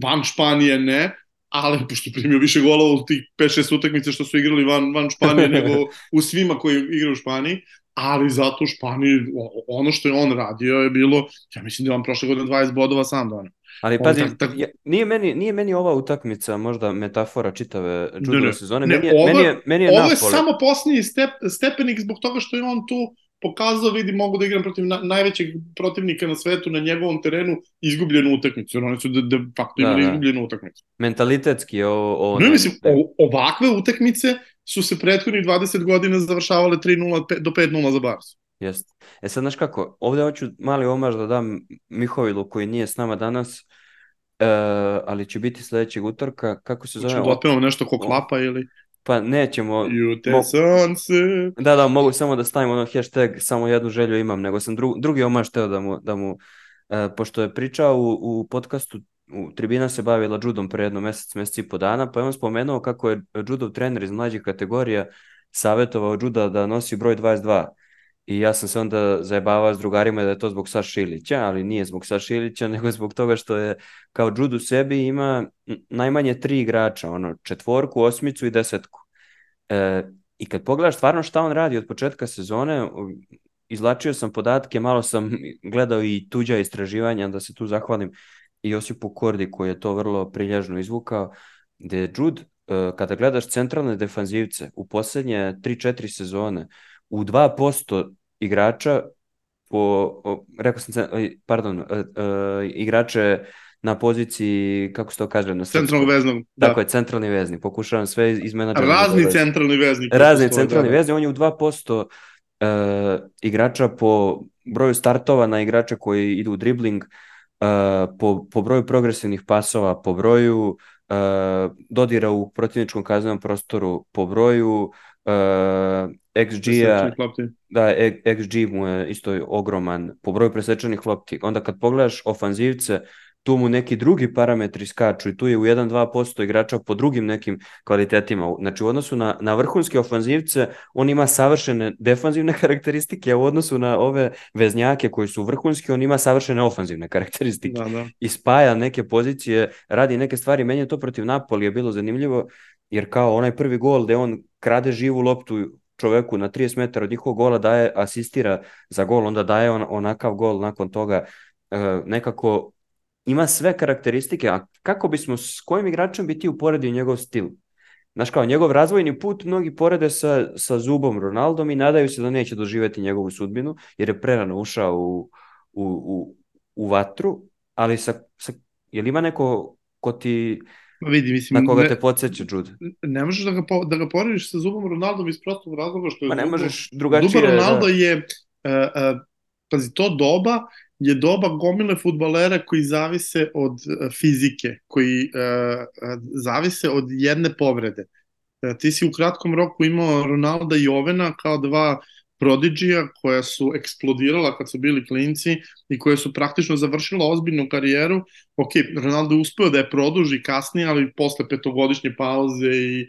[0.03, 1.16] van Španije ne,
[1.50, 5.50] ali pošto primio više golova u tih 5-6 utakmica što su igrali van, van Španije
[5.58, 5.74] nego
[6.12, 7.62] u svima koji igraju u Španiji,
[7.93, 9.20] ali zato u Španiji
[9.68, 12.74] ono što je on radio je bilo, ja mislim da je on prošle godine 20
[12.74, 13.52] bodova sam donio.
[13.82, 18.20] Ali pazi, tak- tak- ja- nije, meni, nije meni ova utakmica možda metafora čitave Ne,
[18.20, 18.54] Judove ne.
[18.54, 18.88] sezone.
[18.88, 22.18] Ne, meni, je, ovo- meni, je, meni je Ovo je samo posljednji step, stepenik zbog
[22.22, 26.36] toga što je on tu pokazao, vidi, mogu da igram protiv na, najvećeg protivnika na
[26.36, 30.08] svetu na njegovom terenu izgubljenu utakmicu, jer oni su de, de facto Da, imali da.
[30.08, 30.84] izgubljenu utakmicu.
[30.98, 32.16] Mentalitetski ovo...
[32.16, 34.28] ovo Ne, mislim, o, ovakve utakmice
[34.66, 38.38] su se prethodnih 20 godina završavale 3-0 pe- do 5-0 za Barsu.
[38.60, 38.94] Jeste.
[39.22, 41.60] E sad, znaš kako, ovdje hoću mali omaž da dam
[41.90, 43.66] Mihovilu koji nije s nama danas,
[44.40, 44.46] e,
[45.08, 46.60] ali će biti sljedećeg utorka.
[46.62, 47.12] Kako se zove?
[47.12, 48.68] Znači, da otpevamo nešto ko klapa ili...
[49.08, 49.86] Pa nećemo...
[49.89, 50.43] Jute mo...
[50.43, 51.14] sonce.
[51.58, 54.93] Da, da, mogu samo da stavim ono hashtag, samo jednu želju imam, nego sam dru,
[54.99, 56.38] drugi omaš teo da mu, da mu
[56.89, 58.99] e, pošto je pričao u, u podcastu
[59.34, 62.34] u Tribina se bavila judom pre jedno mesec, mesec i po dana, pa je on
[62.34, 65.05] spomenuo kako je judov trener iz mlađih kategorija
[65.51, 67.66] savjetovao juda da nosi broj 22.
[68.28, 71.64] I ja sam se onda zajebavao s drugarima da je to zbog Saša Ilića, ali
[71.64, 73.76] nije zbog Saša Ilića, nego zbog toga što je
[74.14, 75.46] kao judo u sebi ima
[75.90, 79.00] najmanje tri igrača, ono, četvorku, osmicu i desetku.
[79.70, 80.04] E,
[80.38, 82.90] I kad pogledaš stvarno šta on radi od početka sezone,
[83.70, 85.32] izlačio sam podatke, malo sam
[85.74, 88.12] gledao i tuđa istraživanja, da se tu zahvalim
[88.62, 91.34] i Josipu Kordi koji je to vrlo prilježno izvukao,
[91.80, 92.42] gde je Jude,
[92.98, 96.68] kada gledaš centralne defanzivce u poslednje 3-4 sezone,
[97.10, 99.01] u 2% igrača
[99.70, 100.12] po,
[100.60, 101.05] rekao sam,
[101.45, 101.84] pardon,
[102.74, 103.39] igrače
[103.82, 105.55] na poziciji, kako se to kaže?
[105.55, 106.43] Na centralnog veznog.
[106.55, 106.68] Da.
[106.68, 107.62] Tako je, centralni vezni.
[107.62, 108.88] Pokušavam sve izmenadžati.
[108.88, 110.10] Razni da centralni vezni.
[110.12, 110.95] Razni centralni da.
[110.95, 111.14] vezni.
[111.14, 117.03] On je u 2% uh, igrača po broju startova na igrača koji idu u dribling,
[117.03, 117.68] uh,
[118.20, 120.78] po, po broju progresivnih pasova, po broju
[121.10, 121.16] uh,
[121.89, 124.95] dodira u protivničkom kaznenom prostoru, po broju uh,
[126.34, 127.12] XG-a,
[127.70, 127.94] da,
[128.26, 131.40] XG mu je isto ogroman, po broju presečanih lopti.
[131.42, 133.00] Onda kad pogledaš ofanzivce,
[133.48, 137.60] tu mu neki drugi parametri skaču i tu je u 1-2% igrača po drugim nekim
[137.84, 138.56] kvalitetima.
[138.60, 143.78] Znači u odnosu na, na vrhunske ofanzivce on ima savršene defanzivne karakteristike, a u odnosu
[143.80, 147.84] na ove veznjake koji su vrhunski on ima savršene ofanzivne karakteristike.
[147.84, 148.06] Da, da.
[148.20, 150.64] I spaja neke pozicije, radi neke stvari.
[150.64, 152.48] Meni je to protiv Napoli je bilo zanimljivo
[152.90, 157.10] jer kao onaj prvi gol gde on krade živu loptu čoveku na 30 metara od
[157.10, 161.26] njihovog gola daje, asistira za gol, onda daje on, onakav gol nakon toga.
[161.72, 162.72] E, nekako
[163.26, 167.49] ima sve karakteristike, a kako bismo, s kojim igračem bi ti uporedio njegov stil?
[168.16, 172.30] Znaš kao, njegov razvojni put mnogi porede sa, sa Zubom Ronaldom i nadaju se da
[172.30, 175.30] neće doživeti njegovu sudbinu, jer je prerano ušao u,
[175.74, 176.36] u, u,
[176.76, 177.41] u vatru,
[177.76, 178.53] ali sa, sa,
[178.91, 180.62] je li ima neko ko ti
[181.02, 182.72] vidi, mislim, na koga ne, te podsjeća Jude?
[183.02, 186.26] Ne možeš da ga, po, da ga porediš sa Zubom Ronaldom iz prostog razloga što
[186.26, 186.30] je...
[186.30, 187.30] Ma ne možeš drugačije...
[187.30, 187.93] Zuba Ronaldo da...
[187.93, 188.22] je, uh,
[188.72, 189.20] uh,
[189.70, 190.60] pazi, to doba
[191.00, 195.86] je doba gomile futbalera koji zavise od uh, fizike, koji uh,
[196.43, 198.06] zavise od jedne povrede.
[198.62, 202.00] Uh, ti si u kratkom roku imao Ronalda i Ovena kao dva
[202.40, 205.58] prodigija koja su eksplodirala kad su bili klinci
[205.90, 208.22] i koje su praktično završila ozbiljnu karijeru.
[208.58, 208.72] Ok,
[209.04, 213.08] Ronaldo je uspeo da je produži kasnije, ali posle petogodišnje pauze i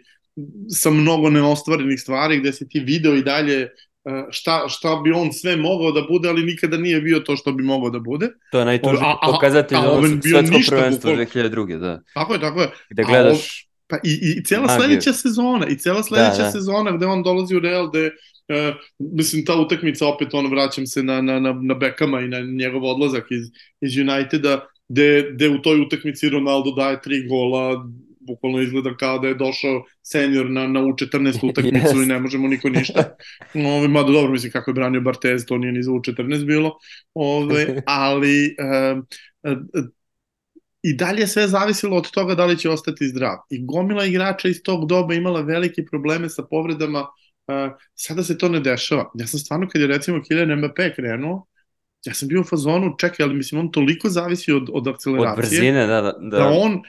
[0.70, 3.68] sa mnogo neostvarenih stvari gde si ti video i dalje
[4.08, 7.52] E, šta, šta bi on sve mogao da bude, ali nikada nije bio to što
[7.52, 8.28] bi mogao da bude.
[8.52, 9.02] To je najtuži
[9.32, 11.78] pokazatelj a, a, svetskog prvenstva 2002.
[11.78, 12.00] Da.
[12.14, 12.70] Tako je, tako je.
[12.90, 13.64] Gde gledaš...
[13.64, 16.50] A, pa i, i cijela sledeća sezona, i cijela sledeća da, da.
[16.50, 18.10] sezona gde on dolazi u Real, gde
[18.48, 22.40] Uh, mislim, ta utakmica opet, ono, vraćam se na, na, na, na Bekama i na
[22.40, 23.46] njegov odlazak iz,
[23.80, 27.88] iz Uniteda, gde, gde u toj utakmici Ronaldo daje tri gola,
[28.20, 32.02] bukvalno izgleda kao da je došao senior na, na U14 utakmicu yes.
[32.02, 33.16] i ne možemo niko ništa.
[33.54, 36.78] Ove, mada dobro, mislim, kako je branio Bartez, to nije ni za U14 bilo.
[37.14, 38.98] Ove, ali uh,
[39.52, 39.84] uh,
[40.82, 43.36] i dalje sve zavisilo od toga da li će ostati zdrav.
[43.50, 48.48] I gomila igrača iz tog doba imala velike probleme sa povredama, uh, sada se to
[48.48, 49.10] ne dešava.
[49.14, 51.46] Ja sam stvarno, kad je recimo Kylian Mbappé krenuo,
[52.06, 55.32] ja sam bio u fazonu, čekaj, ali mislim, on toliko zavisi od, od akceleracije.
[55.32, 56.12] Od brzine, da, da.
[56.12, 56.80] Da, da on,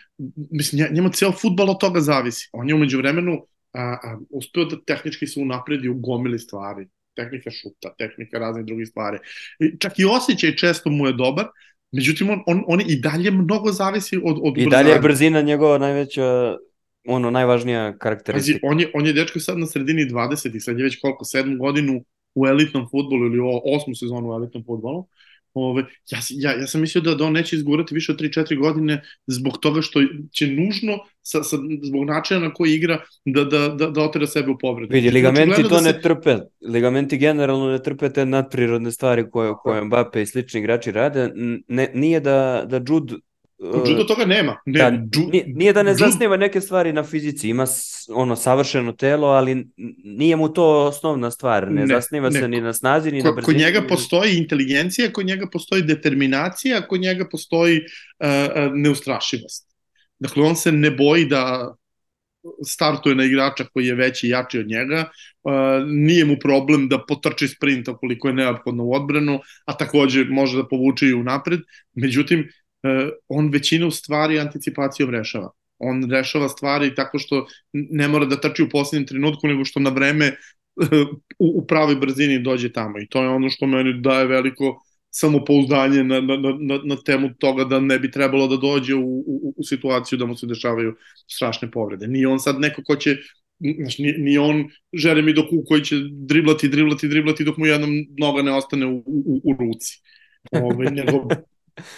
[0.52, 2.50] mislim, njemu cijel futbal od toga zavisi.
[2.54, 6.88] On je umeđu vremenu a, a, uspeo da tehnički se unapredi u gomili stvari.
[7.16, 9.18] Tehnika šuta, tehnika raznih drugih stvari.
[9.60, 11.46] I, čak i osjećaj često mu je dobar,
[11.92, 15.78] međutim, on, on, on i dalje mnogo zavisi od, od I dalje je brzina njegova
[15.78, 16.56] najveća
[17.08, 18.60] ono najvažnija karakteristika.
[18.64, 21.58] on je on je dečko sad na sredini 20 i sad je već koliko sedmu
[21.58, 22.04] godinu
[22.36, 25.08] u elitnom futbolu ili u osmu sezonu u elitnom futbolu.
[25.54, 29.02] Ove, ja, ja, ja sam mislio da, da on neće izgurati više od 3-4 godine
[29.28, 30.00] zbog toga što
[30.32, 34.52] će nužno sa, sa, zbog načina na koji igra da, da, da, da otera sebe
[34.52, 34.94] u povredu.
[34.94, 35.84] Vidi, ligamenti to da se...
[35.84, 36.38] ne trpe.
[36.68, 41.32] Ligamenti generalno ne trpe te nadprirodne stvari koje, koje Mbappe i slični igrači rade.
[41.68, 43.16] Ne, nije da, da Jude
[43.60, 44.58] Judo toga nema.
[44.66, 44.90] Ne, da,
[45.32, 47.66] nije, nije da ne zasniva neke stvari na fizici, ima
[48.10, 49.68] ono savršeno telo, ali
[50.04, 52.40] nije mu to osnovna stvar, ne, ne zasniva ne.
[52.40, 53.46] se ni na snazi, ni ko, na brzini.
[53.46, 59.70] Kod njega postoji inteligencija, kod njega postoji determinacija, kod njega postoji uh, neustrašivost.
[60.20, 61.74] Dakle, on se ne boji da
[62.66, 65.10] startuje na igrača koji je veći i jači od njega,
[65.44, 65.54] uh,
[65.88, 70.68] nije mu problem da potrči sprint koliko je neophodno u odbranu, a takođe može da
[70.68, 71.60] povuče i u napred,
[71.94, 72.48] međutim,
[73.28, 75.52] on većinu stvari anticipacijom rešava.
[75.78, 79.90] On rešava stvari tako što ne mora da trči u posljednjem trenutku, nego što na
[79.90, 80.36] vreme
[81.40, 83.00] u, u pravoj brzini dođe tamo.
[83.00, 87.64] I to je ono što meni daje veliko samopouzdanje na, na, na, na temu toga
[87.64, 90.96] da ne bi trebalo da dođe u, u, u situaciju da mu se dešavaju
[91.28, 92.08] strašne povrede.
[92.08, 93.18] Nije on sad neko ko će
[93.60, 98.42] znaš, ni, ni on Jeremy Doku koji će driblati, driblati, driblati dok mu jednom noga
[98.42, 100.02] ne ostane u, u, u ruci.
[100.52, 101.28] Ove, ovaj, nego,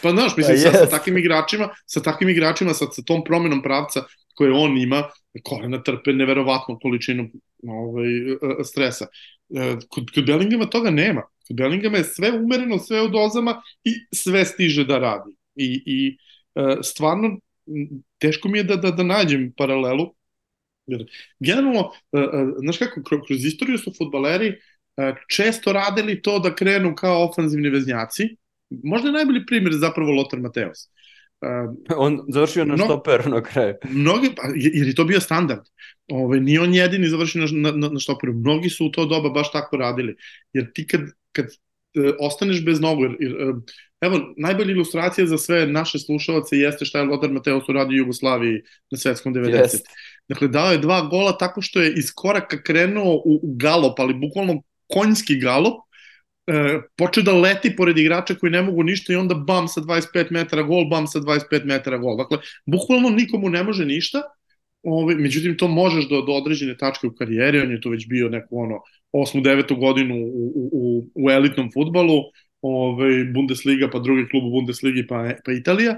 [0.04, 0.72] pa znaš, mislim, pa, yes.
[0.72, 4.04] sa, sa takvim igračima, sa takvim igračima, sa, sa tom promenom pravca
[4.36, 5.04] koje on ima,
[5.44, 7.30] kolena trpe neverovatnu količinu
[7.68, 8.08] ovaj,
[8.64, 9.08] stresa.
[9.56, 11.22] E, kod, kod Bellingama toga nema.
[11.48, 15.32] Kod Bellingama je sve umereno, sve u dozama i sve stiže da radi.
[15.56, 16.18] I, i
[16.56, 17.38] e, stvarno,
[18.18, 20.14] teško mi je da, da, da nađem paralelu,
[20.86, 21.06] Jer,
[21.40, 22.18] generalno, e,
[22.60, 24.56] znaš kako, kroz istoriju su futbaleri
[25.30, 28.36] često radili to da krenu kao ofanzivni veznjaci.
[28.84, 30.90] Možda je najbolji primjer zapravo Lothar Mateos.
[31.98, 33.76] on završio na štoperu na kraju.
[33.90, 35.62] Mnogi, pa, jer je to bio standard.
[36.12, 38.34] Ove, ovaj, nije on jedini završio na, na, na štoperu.
[38.34, 40.16] Mnogi su u to doba baš tako radili.
[40.54, 41.02] Jer ti kad,
[41.32, 41.50] kad e,
[42.20, 43.54] ostaneš bez nogu, jer, jer, e,
[44.02, 48.62] evo, najbolja ilustracija za sve naše slušalce jeste šta je Lothar Mateos uradio u Jugoslaviji
[48.92, 49.56] na svetskom 90.
[49.56, 49.86] Jest.
[50.30, 54.14] Dakle, dao je dva gola tako što je iz koraka krenuo u, u galop, ali
[54.14, 55.82] bukvalno konjski galop,
[56.48, 60.32] e, počeo da leti pored igrača koji ne mogu ništa i onda bam sa 25
[60.32, 62.18] metara gol, bam sa 25 metara gol.
[62.18, 64.22] Dakle, bukvalno nikomu ne može ništa,
[64.84, 68.30] Ove, međutim, to možeš do, do određene tačke u karijeri, on je to već bio
[68.30, 68.80] neku ono,
[69.12, 72.22] osmu, devetu godinu u, u, u elitnom futbalu,
[72.62, 75.96] ove, Bundesliga, pa drugi klub u Bundesligi, pa, pa Italija.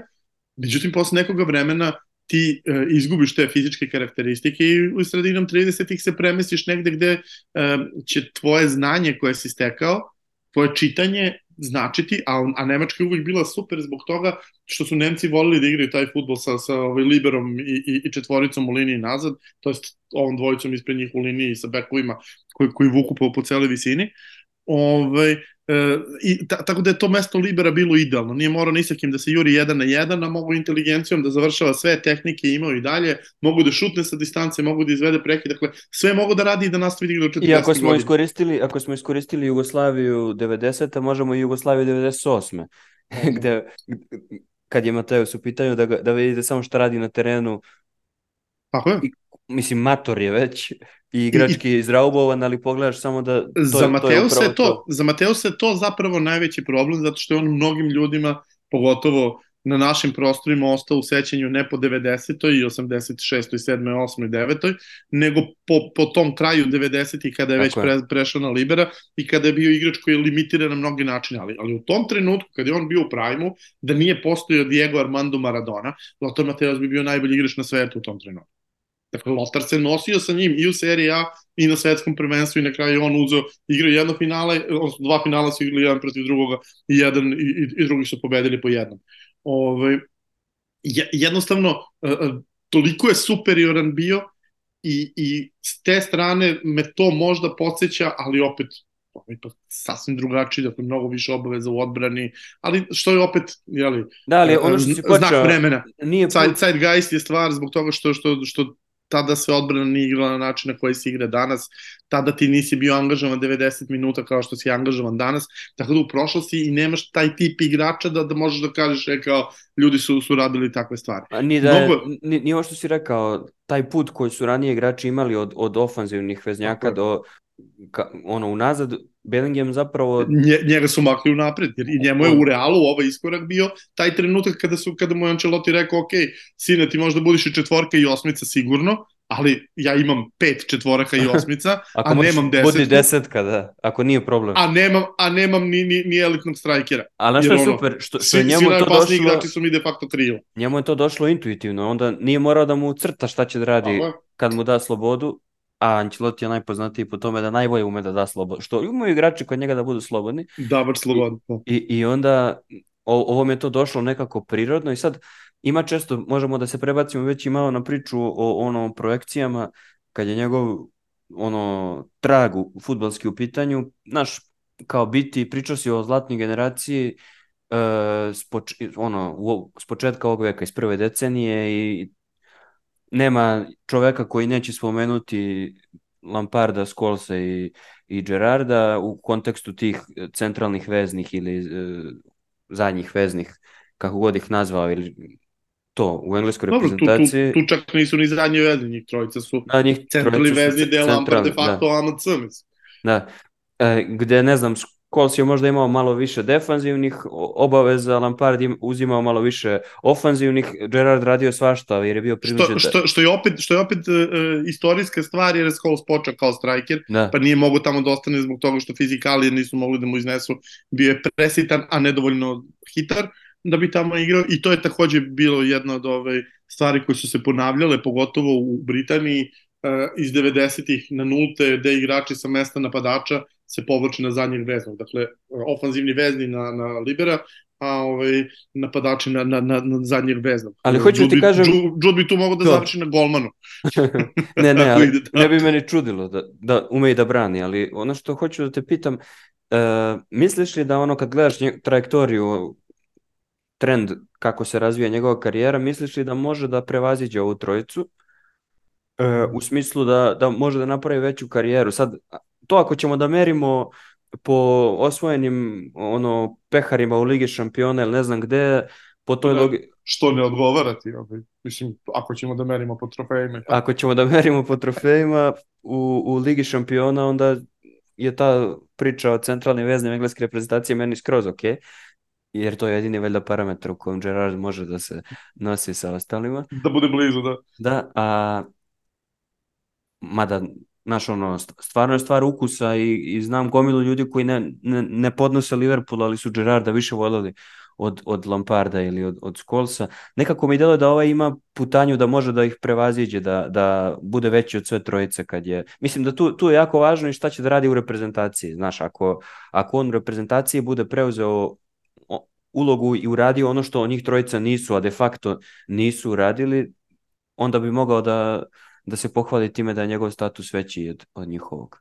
[0.56, 1.92] Međutim, posle nekoga vremena
[2.26, 7.20] ti e, izgubiš te fizičke karakteristike i u sredinom 30-ih se premestiš negde gde e,
[8.06, 10.13] će tvoje znanje koje si stekao,
[10.54, 15.28] tvoje čitanje značiti, a, a Nemačka je uvijek bila super zbog toga što su Nemci
[15.28, 18.98] volili da igraju taj futbol sa, sa ovaj liberom i, i, i četvoricom u liniji
[18.98, 22.16] nazad, to jest ovom dvojicom ispred njih u liniji sa bekovima
[22.54, 24.10] koji, koji vuku po, po celoj visini.
[24.66, 25.36] Ovaj,
[25.68, 28.34] E, i ta, tako da je to mesto Libera bilo idealno.
[28.34, 31.30] Nije morao ni sa kim da se juri jedan na jedan, a mogu inteligencijom da
[31.30, 35.48] završava sve tehnike imao i dalje, mogu da šutne sa distance, mogu da izvede preki,
[35.48, 37.88] dakle sve mogu da radi i da nastavi da igra do 40 I ako smo
[37.88, 37.98] godina.
[37.98, 41.00] iskoristili, ako smo iskoristili Jugoslaviju 90.
[41.00, 42.66] možemo i Jugoslaviju 98.
[43.36, 43.64] gde
[44.68, 47.62] kad je Mateus u pitanju da, ga, da vidite samo šta radi na terenu
[48.70, 48.98] Tako je.
[49.02, 49.12] I,
[49.48, 50.72] mislim, mator je već
[51.12, 54.84] i igrački I, izraubovan, ali pogledaš samo da to, za Mateo to je to, to.
[54.88, 59.76] Za Mateo se to zapravo najveći problem, zato što je on mnogim ljudima, pogotovo na
[59.76, 62.32] našim prostorima ostao u sećanju ne po 90.
[62.32, 63.42] i 86.
[63.52, 64.08] 7.
[64.18, 64.26] 8.
[64.26, 64.74] i 9.
[65.10, 67.36] nego po, po tom kraju 90.
[67.36, 70.68] kada je već pre, prešao na Libera i kada je bio igrač koji je limitiran
[70.68, 73.94] na mnogi načine, ali, ali u tom trenutku kada je on bio u prajmu, da
[73.94, 78.20] nije postojao Diego Armando Maradona, Lothar Mateos bi bio najbolji igrač na svetu u tom
[78.20, 78.53] trenutku.
[79.14, 81.24] Dakle, Lotar se nosio sa njim i u seriji A
[81.56, 85.52] i na svetskom prvenstvu i na kraju on uzeo, igrao jedno finale, odnosno dva finala
[85.52, 86.56] su igrali jedan protiv drugoga
[86.88, 89.00] i jedan i, i, i drugi su pobedili po jednom.
[89.44, 90.00] Ove,
[91.12, 92.14] jednostavno, e, e,
[92.70, 94.22] toliko je superioran bio
[94.82, 98.66] i, i s te strane me to možda podsjeća, ali opet
[99.28, 104.40] ipak sasvim drugačiji, dakle mnogo više obaveza u odbrani, ali što je opet, jeli, da,
[104.40, 105.84] ali ono što si počeo, znak vremena.
[106.02, 106.58] Nije put...
[106.58, 108.74] Zeitgeist je stvar zbog toga što, što, što
[109.08, 111.68] tada se odbrana nije igrala na način na koji se igra danas,
[112.08, 115.46] tada ti nisi bio angažovan 90 minuta kao što si angažovan danas,
[115.76, 119.20] tako da u prošlosti i nemaš taj tip igrača da, da možeš da kažeš e,
[119.20, 121.24] kao ljudi su, su radili takve stvari.
[121.30, 122.00] A ni da, Mnogo...
[122.22, 126.46] nije ovo što si rekao, taj put koji su ranije igrači imali od, od ofanzivnih
[126.46, 126.94] veznjaka Tako.
[126.94, 127.22] do
[127.90, 128.92] ka, ono unazad
[129.22, 133.06] Bellingham zapravo Nje, njega su makli u napred jer i njemu je u Realu ovaj
[133.06, 136.10] iskorak bio taj trenutak kada su kada mu je Ancelotti rekao ok,
[136.56, 141.26] sine ti možda budiš i četvorka i osmica sigurno ali ja imam pet četvoraka i
[141.36, 142.72] osmica, a nemam desetku.
[142.72, 144.54] Budi desetka, da, ako nije problem.
[144.56, 147.04] A nemam, a nemam ni, ni, ni elitnog strajkera.
[147.16, 149.16] Ali što je ono, super, što, što je njemu to došlo...
[149.16, 150.38] igrači su mi de facto krilo.
[150.56, 154.00] Njemu je to došlo intuitivno, onda nije morao da mu crta šta će da radi
[154.36, 155.40] kad mu da slobodu,
[155.84, 159.46] a Ancelotti je najpoznatiji po tome da najbolje ume da da slobodu, što imaju igrači
[159.46, 160.46] kod njega da budu slobodni.
[160.56, 161.38] Da, baš slobodno.
[161.66, 162.60] I, i, I onda
[163.04, 165.18] o, ovo mi je to došlo nekako prirodno i sad
[165.62, 169.70] ima često, možemo da se prebacimo već i malo na priču o ono projekcijama,
[170.12, 170.78] kad je njegov
[171.36, 174.38] ono trag u futbalski u pitanju, naš
[174.86, 177.16] kao biti, pričao si o zlatnoj generaciji
[177.70, 182.10] uh, spoč, ono, u, s početka ovog veka, iz prve decenije i
[183.14, 185.74] nema čoveka koji neće spomenuti
[186.22, 187.72] Lamparda, Skolsa i,
[188.08, 190.00] i Gerarda u kontekstu tih
[190.32, 192.12] centralnih veznih ili uh,
[192.68, 193.58] zadnjih veznih,
[193.98, 195.14] kako god ih nazvao, ili
[195.94, 197.52] to u engleskoj Dobro, reprezentaciji.
[197.52, 200.86] Tu, tu, tu čak nisu ni zadnji vezni, njih trojica su da, njih centralni vezni
[200.86, 201.98] del Lampard de facto da.
[201.98, 202.68] AMC, mislim.
[203.04, 203.26] Da,
[203.78, 204.74] e, gde ne znam,
[205.14, 207.14] Scholes je možda imao malo više defanzivnih
[207.56, 212.78] obaveza, Lampard je uzimao malo više ofanzivnih, Gerard radio svašta jer je bio prinuđen.
[212.78, 214.14] Što, što, što je opet, što je opet uh,
[214.68, 217.28] istorijska stvar jer je Scholes počeo kao striker, da.
[217.32, 220.54] pa nije mogo tamo da ostane zbog toga što fizikali nisu mogli da mu iznesu,
[220.90, 223.28] bio je presitan, a nedovoljno hitar
[223.64, 227.30] da bi tamo igrao i to je takođe bilo jedna od ove stvari koje su
[227.30, 229.50] se ponavljale, pogotovo u Britaniji,
[229.82, 233.42] uh, iz 90-ih na nulte, gde igrači sa mesta napadača
[233.74, 234.96] se povlači na zadnjeg veznog.
[234.98, 235.26] Dakle,
[235.76, 237.38] ofanzivni vezni na, na libera,
[237.78, 238.44] a ovaj,
[238.74, 240.74] napadači na, na, na, na zadnjeg veznog.
[240.82, 241.64] Ali hoću da ti kažem...
[242.02, 242.70] Jude bi tu mogao da to.
[242.70, 243.50] završi na golmanu.
[244.64, 248.14] ne, ne, ali ne bi meni čudilo da, da ume i da brani, ali ono
[248.14, 252.76] što hoću da te pitam, uh, misliš li da ono kad gledaš nje, trajektoriju,
[253.78, 258.08] trend kako se razvija njegova karijera, misliš li da može da prevaziđe ovu trojicu?
[259.18, 261.90] E, u smislu da, da može da napravi veću karijeru.
[261.90, 262.14] Sad,
[262.66, 263.90] to ako ćemo da merimo
[264.42, 264.54] po
[264.98, 268.86] osvojenim ono peharima u Ligi šampiona ili ne znam gde,
[269.24, 269.90] po toj logi...
[270.02, 273.62] Što ne odgovara ti, ovaj, mislim, ako ćemo da merimo po trofejima.
[273.68, 275.52] Ako ćemo da merimo po trofejima
[275.82, 277.56] u, u Ligi šampiona, onda
[278.16, 281.60] je ta priča o centralnim veznim engleske reprezentacije meni skroz ok,
[282.52, 285.22] jer to je jedini valjda parametar u kojem Gerard može da se
[285.54, 286.64] nosi sa ostalima.
[286.84, 287.56] Da bude blizu, da.
[287.78, 288.62] Da, a
[290.20, 290.62] mada
[291.04, 295.36] Znaš, ono, stvarno je stvar ukusa i, i znam gomilu ljudi koji ne, ne, ne
[295.36, 297.54] podnose Liverpool, ali su Gerarda više voljeli
[297.96, 300.06] od, od Lamparda ili od, od Skolsa.
[300.36, 304.50] Nekako mi deluje da ovaj ima putanju da može da ih prevaziđe, da, da bude
[304.50, 305.84] veći od sve trojice kad je...
[306.00, 308.74] Mislim da tu, tu je jako važno i šta će da radi u reprezentaciji.
[308.74, 309.40] Znaš, ako,
[309.70, 311.76] ako on u reprezentaciji bude preuzeo
[312.72, 316.92] ulogu i uradio ono što njih trojica nisu, a de facto nisu uradili,
[317.56, 318.62] onda bi mogao da,
[319.06, 322.00] da se pohvali time da je njegov status veći od, od njihovog.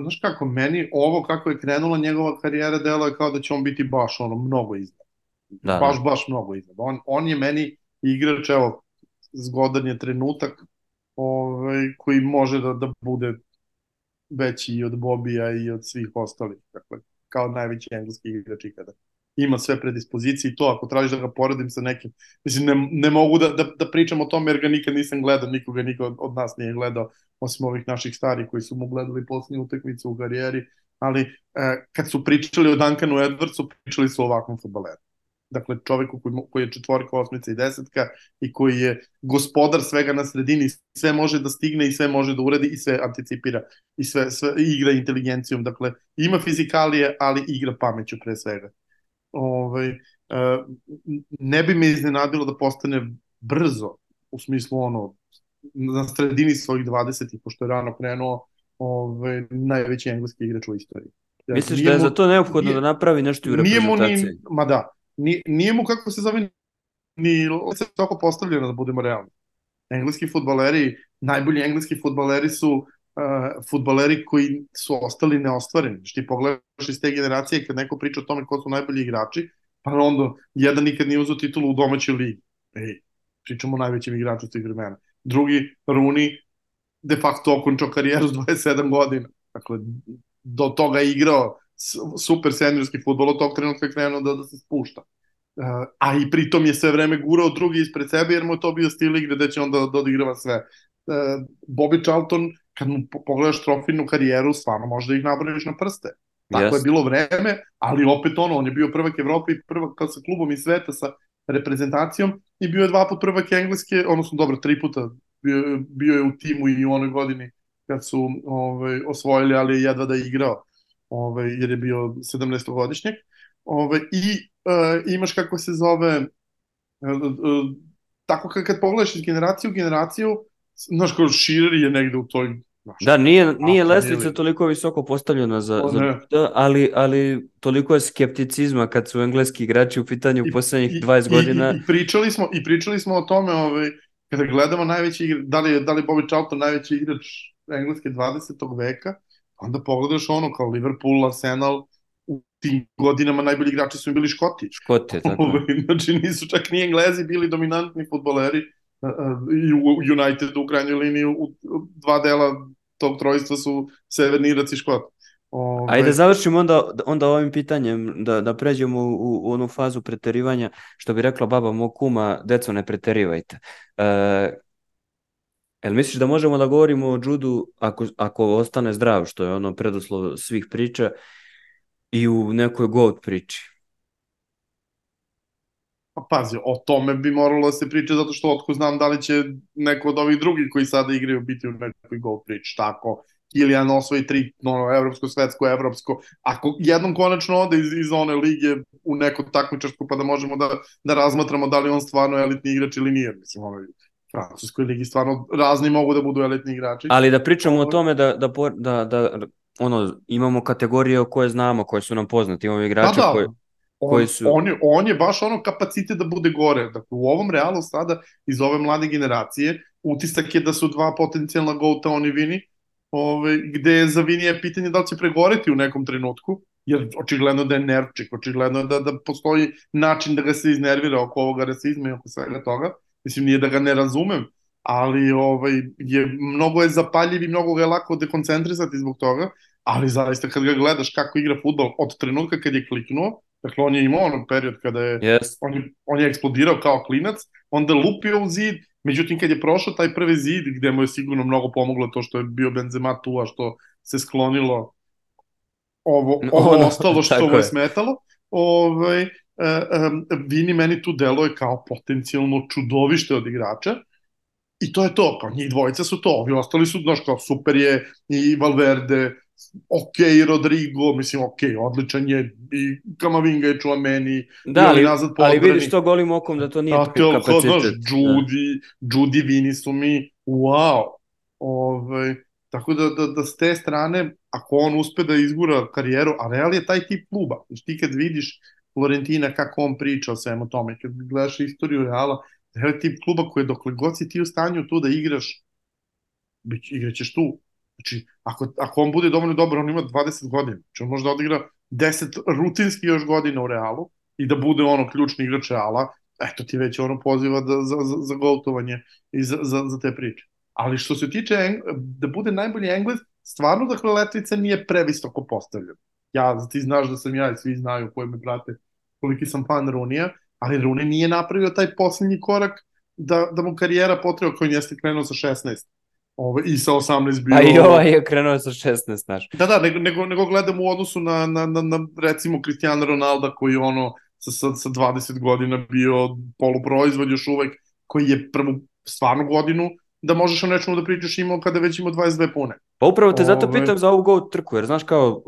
[0.00, 3.64] Znaš kako, meni ovo kako je krenula njegova karijera delo je kao da će on
[3.64, 5.06] biti baš ono mnogo iznad.
[5.48, 6.02] Da, baš, da.
[6.02, 6.76] baš mnogo iznad.
[6.78, 8.82] On, on je meni igrač, evo,
[9.32, 10.64] zgodan je trenutak
[11.16, 13.34] ovaj, koji može da, da bude
[14.30, 16.58] veći i od Bobija i od svih ostalih.
[16.72, 16.98] Dakle,
[17.28, 18.92] kao najveći engleski igrač ikada
[19.36, 22.12] ima sve predispozicije i to ako tražiš da ga poredim sa nekim,
[22.44, 25.50] mislim ne, ne mogu da, da, da pričam o tome jer ga nikad nisam gledao,
[25.50, 27.10] nikoga niko od, nas nije gledao,
[27.40, 30.66] osim ovih naših starih koji su mu gledali posljednje utakmice u karijeri,
[30.98, 35.00] ali e, kad su pričali o Duncanu Edwardsu, pričali su o ovakvom futbaleru.
[35.50, 38.08] Dakle, čoveku koji, koji je četvorka, osmica i desetka
[38.40, 40.68] i koji je gospodar svega na sredini,
[40.98, 43.62] sve može da stigne i sve može da uradi i sve anticipira
[43.96, 45.64] i sve, sve igra inteligencijom.
[45.64, 48.70] Dakle, ima fizikalije, ali igra pameću pre svega
[49.34, 49.98] ovaj, e,
[51.40, 53.96] ne bi me iznenadilo da postane brzo,
[54.30, 55.14] u smislu ono,
[55.74, 58.46] na sredini svojih 20 pošto je rano krenuo
[58.78, 61.10] ovaj, najveći engleski igrač u istoriji.
[61.46, 64.06] Ja, Misliš da je mu, za to neophodno nije, da napravi nešto u reprezentaciji?
[64.06, 66.48] Nije mu ni, ma da, nije, nije mu kako se zove
[67.16, 69.30] ni se tako postavljeno da budemo realni.
[69.90, 72.86] Engleski futbaleri, najbolji engleski futbaleri su
[73.16, 76.00] uh, futbaleri koji su ostali neostvareni.
[76.04, 79.48] Što ti pogledaš iz te generacije kad neko priča o tome ko su najbolji igrači,
[79.82, 82.40] pa onda jedan nikad nije uzao titulu u domaćoj ligi.
[82.74, 83.00] Ej,
[83.44, 84.96] pričamo o najvećem igraču tih vremena.
[85.24, 86.36] Drugi, Rooney,
[87.02, 89.28] de facto okončao karijeru s 27 godina.
[89.54, 89.78] Dakle,
[90.42, 91.58] do toga je igrao
[92.26, 95.02] super seniorski futbol, od tog trenutka je krenuo da, da se spušta.
[95.56, 95.64] Uh,
[95.98, 98.90] a i pritom je sve vreme gurao drugi ispred sebe jer mu je to bio
[98.90, 100.54] stil igre da će onda da odigrava sve.
[101.06, 106.08] Uh, Bobby Charlton kad mu pogledaš trofejnu karijeru, stvarno možda ih nabrojiš na prste.
[106.52, 106.78] Tako yes.
[106.78, 110.52] je bilo vreme, ali opet ono, on je bio prvak Evrope i prvak sa klubom
[110.52, 111.12] i sveta sa
[111.46, 115.08] reprezentacijom i bio je dva put prvak Engleske, odnosno dobro, tri puta
[115.42, 117.50] bio, bio je u timu i u onoj godini
[117.86, 120.62] kad su ovaj, osvojili, ali jedva da je igrao,
[121.08, 123.14] ovaj, jer je bio 17-godišnjak.
[123.64, 124.22] Ovaj, I
[124.64, 126.18] uh, imaš kako se zove,
[127.00, 127.76] uh, uh,
[128.26, 130.44] tako kad, kad pogledaš iz generaciju u generaciju,
[130.74, 135.60] znaš, kao Širer je negde u toj Znaš, da, nije, nije lestvica toliko visoko postavljena
[135.60, 140.42] za, o, za da, ali, ali toliko je skepticizma kad su engleski igrači u pitanju
[140.42, 141.70] u poslednjih 20 godina.
[141.70, 143.90] I, i, pričali smo, I pričali smo o tome, ovaj,
[144.30, 147.26] kada gledamo najveći igrač, da li da li Bobby Charlton najveći igrač
[147.72, 148.78] engleske 20.
[148.78, 149.14] veka,
[149.60, 151.86] onda pogledaš ono kao Liverpool, Arsenal,
[152.26, 154.68] u tim godinama najbolji igrači su im bili Škoti.
[154.72, 155.42] Škoti, tako.
[155.42, 158.62] Ovaj, znači nisu čak ni Englezi bili dominantni futboleri,
[159.52, 161.52] i u United u krajnjoj liniji u
[161.94, 165.02] dva dela tog trojstva su Severni Irac i Škot.
[165.50, 165.92] Ove...
[165.92, 171.14] Ajde završimo onda, onda ovim pitanjem, da, da pređemo u, u onu fazu preterivanja, što
[171.14, 173.58] bi rekla baba mog kuma, deco ne preterivajte.
[173.96, 174.04] E,
[175.84, 179.74] jel misliš da možemo da govorimo o judu ako, ako ostane zdrav, što je ono
[179.74, 181.10] preduslov svih priča,
[182.10, 183.73] i u nekoj GOAT priči?
[186.14, 189.22] Pa pazi, o tome bi moralo da se priča zato što otko znam da li
[189.22, 189.44] će
[189.74, 194.26] neko od ovih drugih koji sada igraju biti u nekoj GOAT priči, tako Kilian osvoji
[194.26, 196.20] tri, no, evropsko, svetsko, evropsko.
[196.42, 200.68] Ako jednom konačno ode iz, iz one lige u neko takmičarsko, pa da možemo da,
[201.04, 203.34] da razmatramo da li on stvarno elitni igrač ili nije.
[203.34, 203.78] Mislim, ono,
[204.30, 207.08] Francuskoj ligi stvarno razni mogu da budu elitni igrači.
[207.10, 209.46] Ali da pričamo o tome da, da, da, da
[209.78, 213.46] ono, imamo kategorije koje znamo, koje su nam poznate, imamo igrače pa da, koji,
[214.10, 214.44] koji su...
[214.48, 216.84] On, je, on je baš ono kapacitet da bude gore.
[216.84, 221.72] Dakle, u ovom realu sada, iz ove mlade generacije, utisak je da su dva potencijalna
[221.74, 222.60] gouta oni vini,
[223.10, 227.64] ove, gde je za Vinija pitanje da li će pregoreti u nekom trenutku, jer očigledno
[227.64, 232.08] da je nervčik, očigledno da, da postoji način da ga se iznervira oko ovoga rasizma
[232.08, 232.92] i oko svega toga.
[233.24, 234.44] Mislim, nije da ga ne razumem,
[234.82, 236.26] ali ovaj, je,
[236.56, 239.50] mnogo je zapaljiv i mnogo ga je lako dekoncentrisati zbog toga,
[239.84, 243.94] ali zaista kad ga gledaš kako igra futbol od trenutka kad je kliknuo, dakle on
[243.94, 245.56] je imao onog period kada je, yes.
[245.60, 247.36] on, je, on je eksplodirao kao klinac,
[247.70, 251.44] onda lupio u zid, međutim kad je prošao taj prvi zid gde mu je sigurno
[251.44, 254.92] mnogo pomoglo to što je bio Benzema tu, a što se sklonilo
[256.04, 258.16] ovo, ovo no, ostalo što mu je smetalo,
[258.50, 260.10] ovaj, e, e,
[260.48, 263.94] Vini meni tu deluje kao potencijalno čudovište od igrača,
[264.80, 267.76] I to je to, kao njih dvojica su to, ovi ostali su, znaš, kao super
[267.76, 269.34] je i Valverde,
[269.88, 275.58] ok, Rodrigo, mislim, ok, odličan je i Kamavinga je čuva meni, da, ali, nazad ali
[275.58, 277.62] vidiš to golim okom da to nije A, to, kapacitet.
[277.62, 279.16] Znaš, Judy, da.
[279.16, 281.02] Judy Vini su mi, wow,
[281.58, 282.34] Ove, ovaj,
[282.70, 286.74] tako da, da, da s te strane, ako on uspe da izgura karijeru, a Real
[286.74, 288.60] je taj tip kluba, znači ti kad vidiš
[288.94, 292.38] Florentina kako on priča o svemu tome, kad gledaš istoriju Reala,
[292.74, 295.62] Real je tip kluba koji dokle god si ti u stanju tu da igraš,
[296.90, 297.60] igraćeš tu.
[297.96, 300.76] Znači, ako, ako on bude dovoljno dobar, on ima 20 godina.
[300.76, 305.10] Znači, on može da odigra 10 rutinski još godina u Realu i da bude ono
[305.10, 306.08] ključni igrač Reala,
[306.40, 310.14] eto ti već ono poziva da, za, za, za gotovanje i za, za, za te
[310.16, 310.44] priče.
[310.72, 311.54] Ali što se tiče
[311.96, 315.98] da bude najbolji Englez, stvarno dakle letvica nije previsoko postavljena.
[316.32, 318.76] Ja, ti znaš da sam ja i svi znaju koji me prate
[319.20, 320.28] koliki sam fan Runija,
[320.58, 322.80] ali Rune nije napravio taj poslednji korak
[323.16, 325.86] da, da mu karijera potreba koji jeste krenuo sa 16
[326.36, 327.56] Ovo, i sa 18 bio...
[327.56, 329.48] A i ovaj je krenuo sa 16, znaš.
[329.52, 333.52] Da, da, nego, nego, nego gledam u odnosu na, na, na, na recimo Cristiano Ronaldo
[333.56, 336.28] koji ono sa, sa, sa 20 godina bio
[336.58, 337.72] poluproizvod još uvek,
[338.06, 339.90] koji je prvu stvarnu godinu
[340.22, 342.74] da možeš o nečemu da pričaš imao kada već imao 22 pune.
[342.98, 345.42] Pa upravo te zato pitam za ovu go trku, jer znaš kao,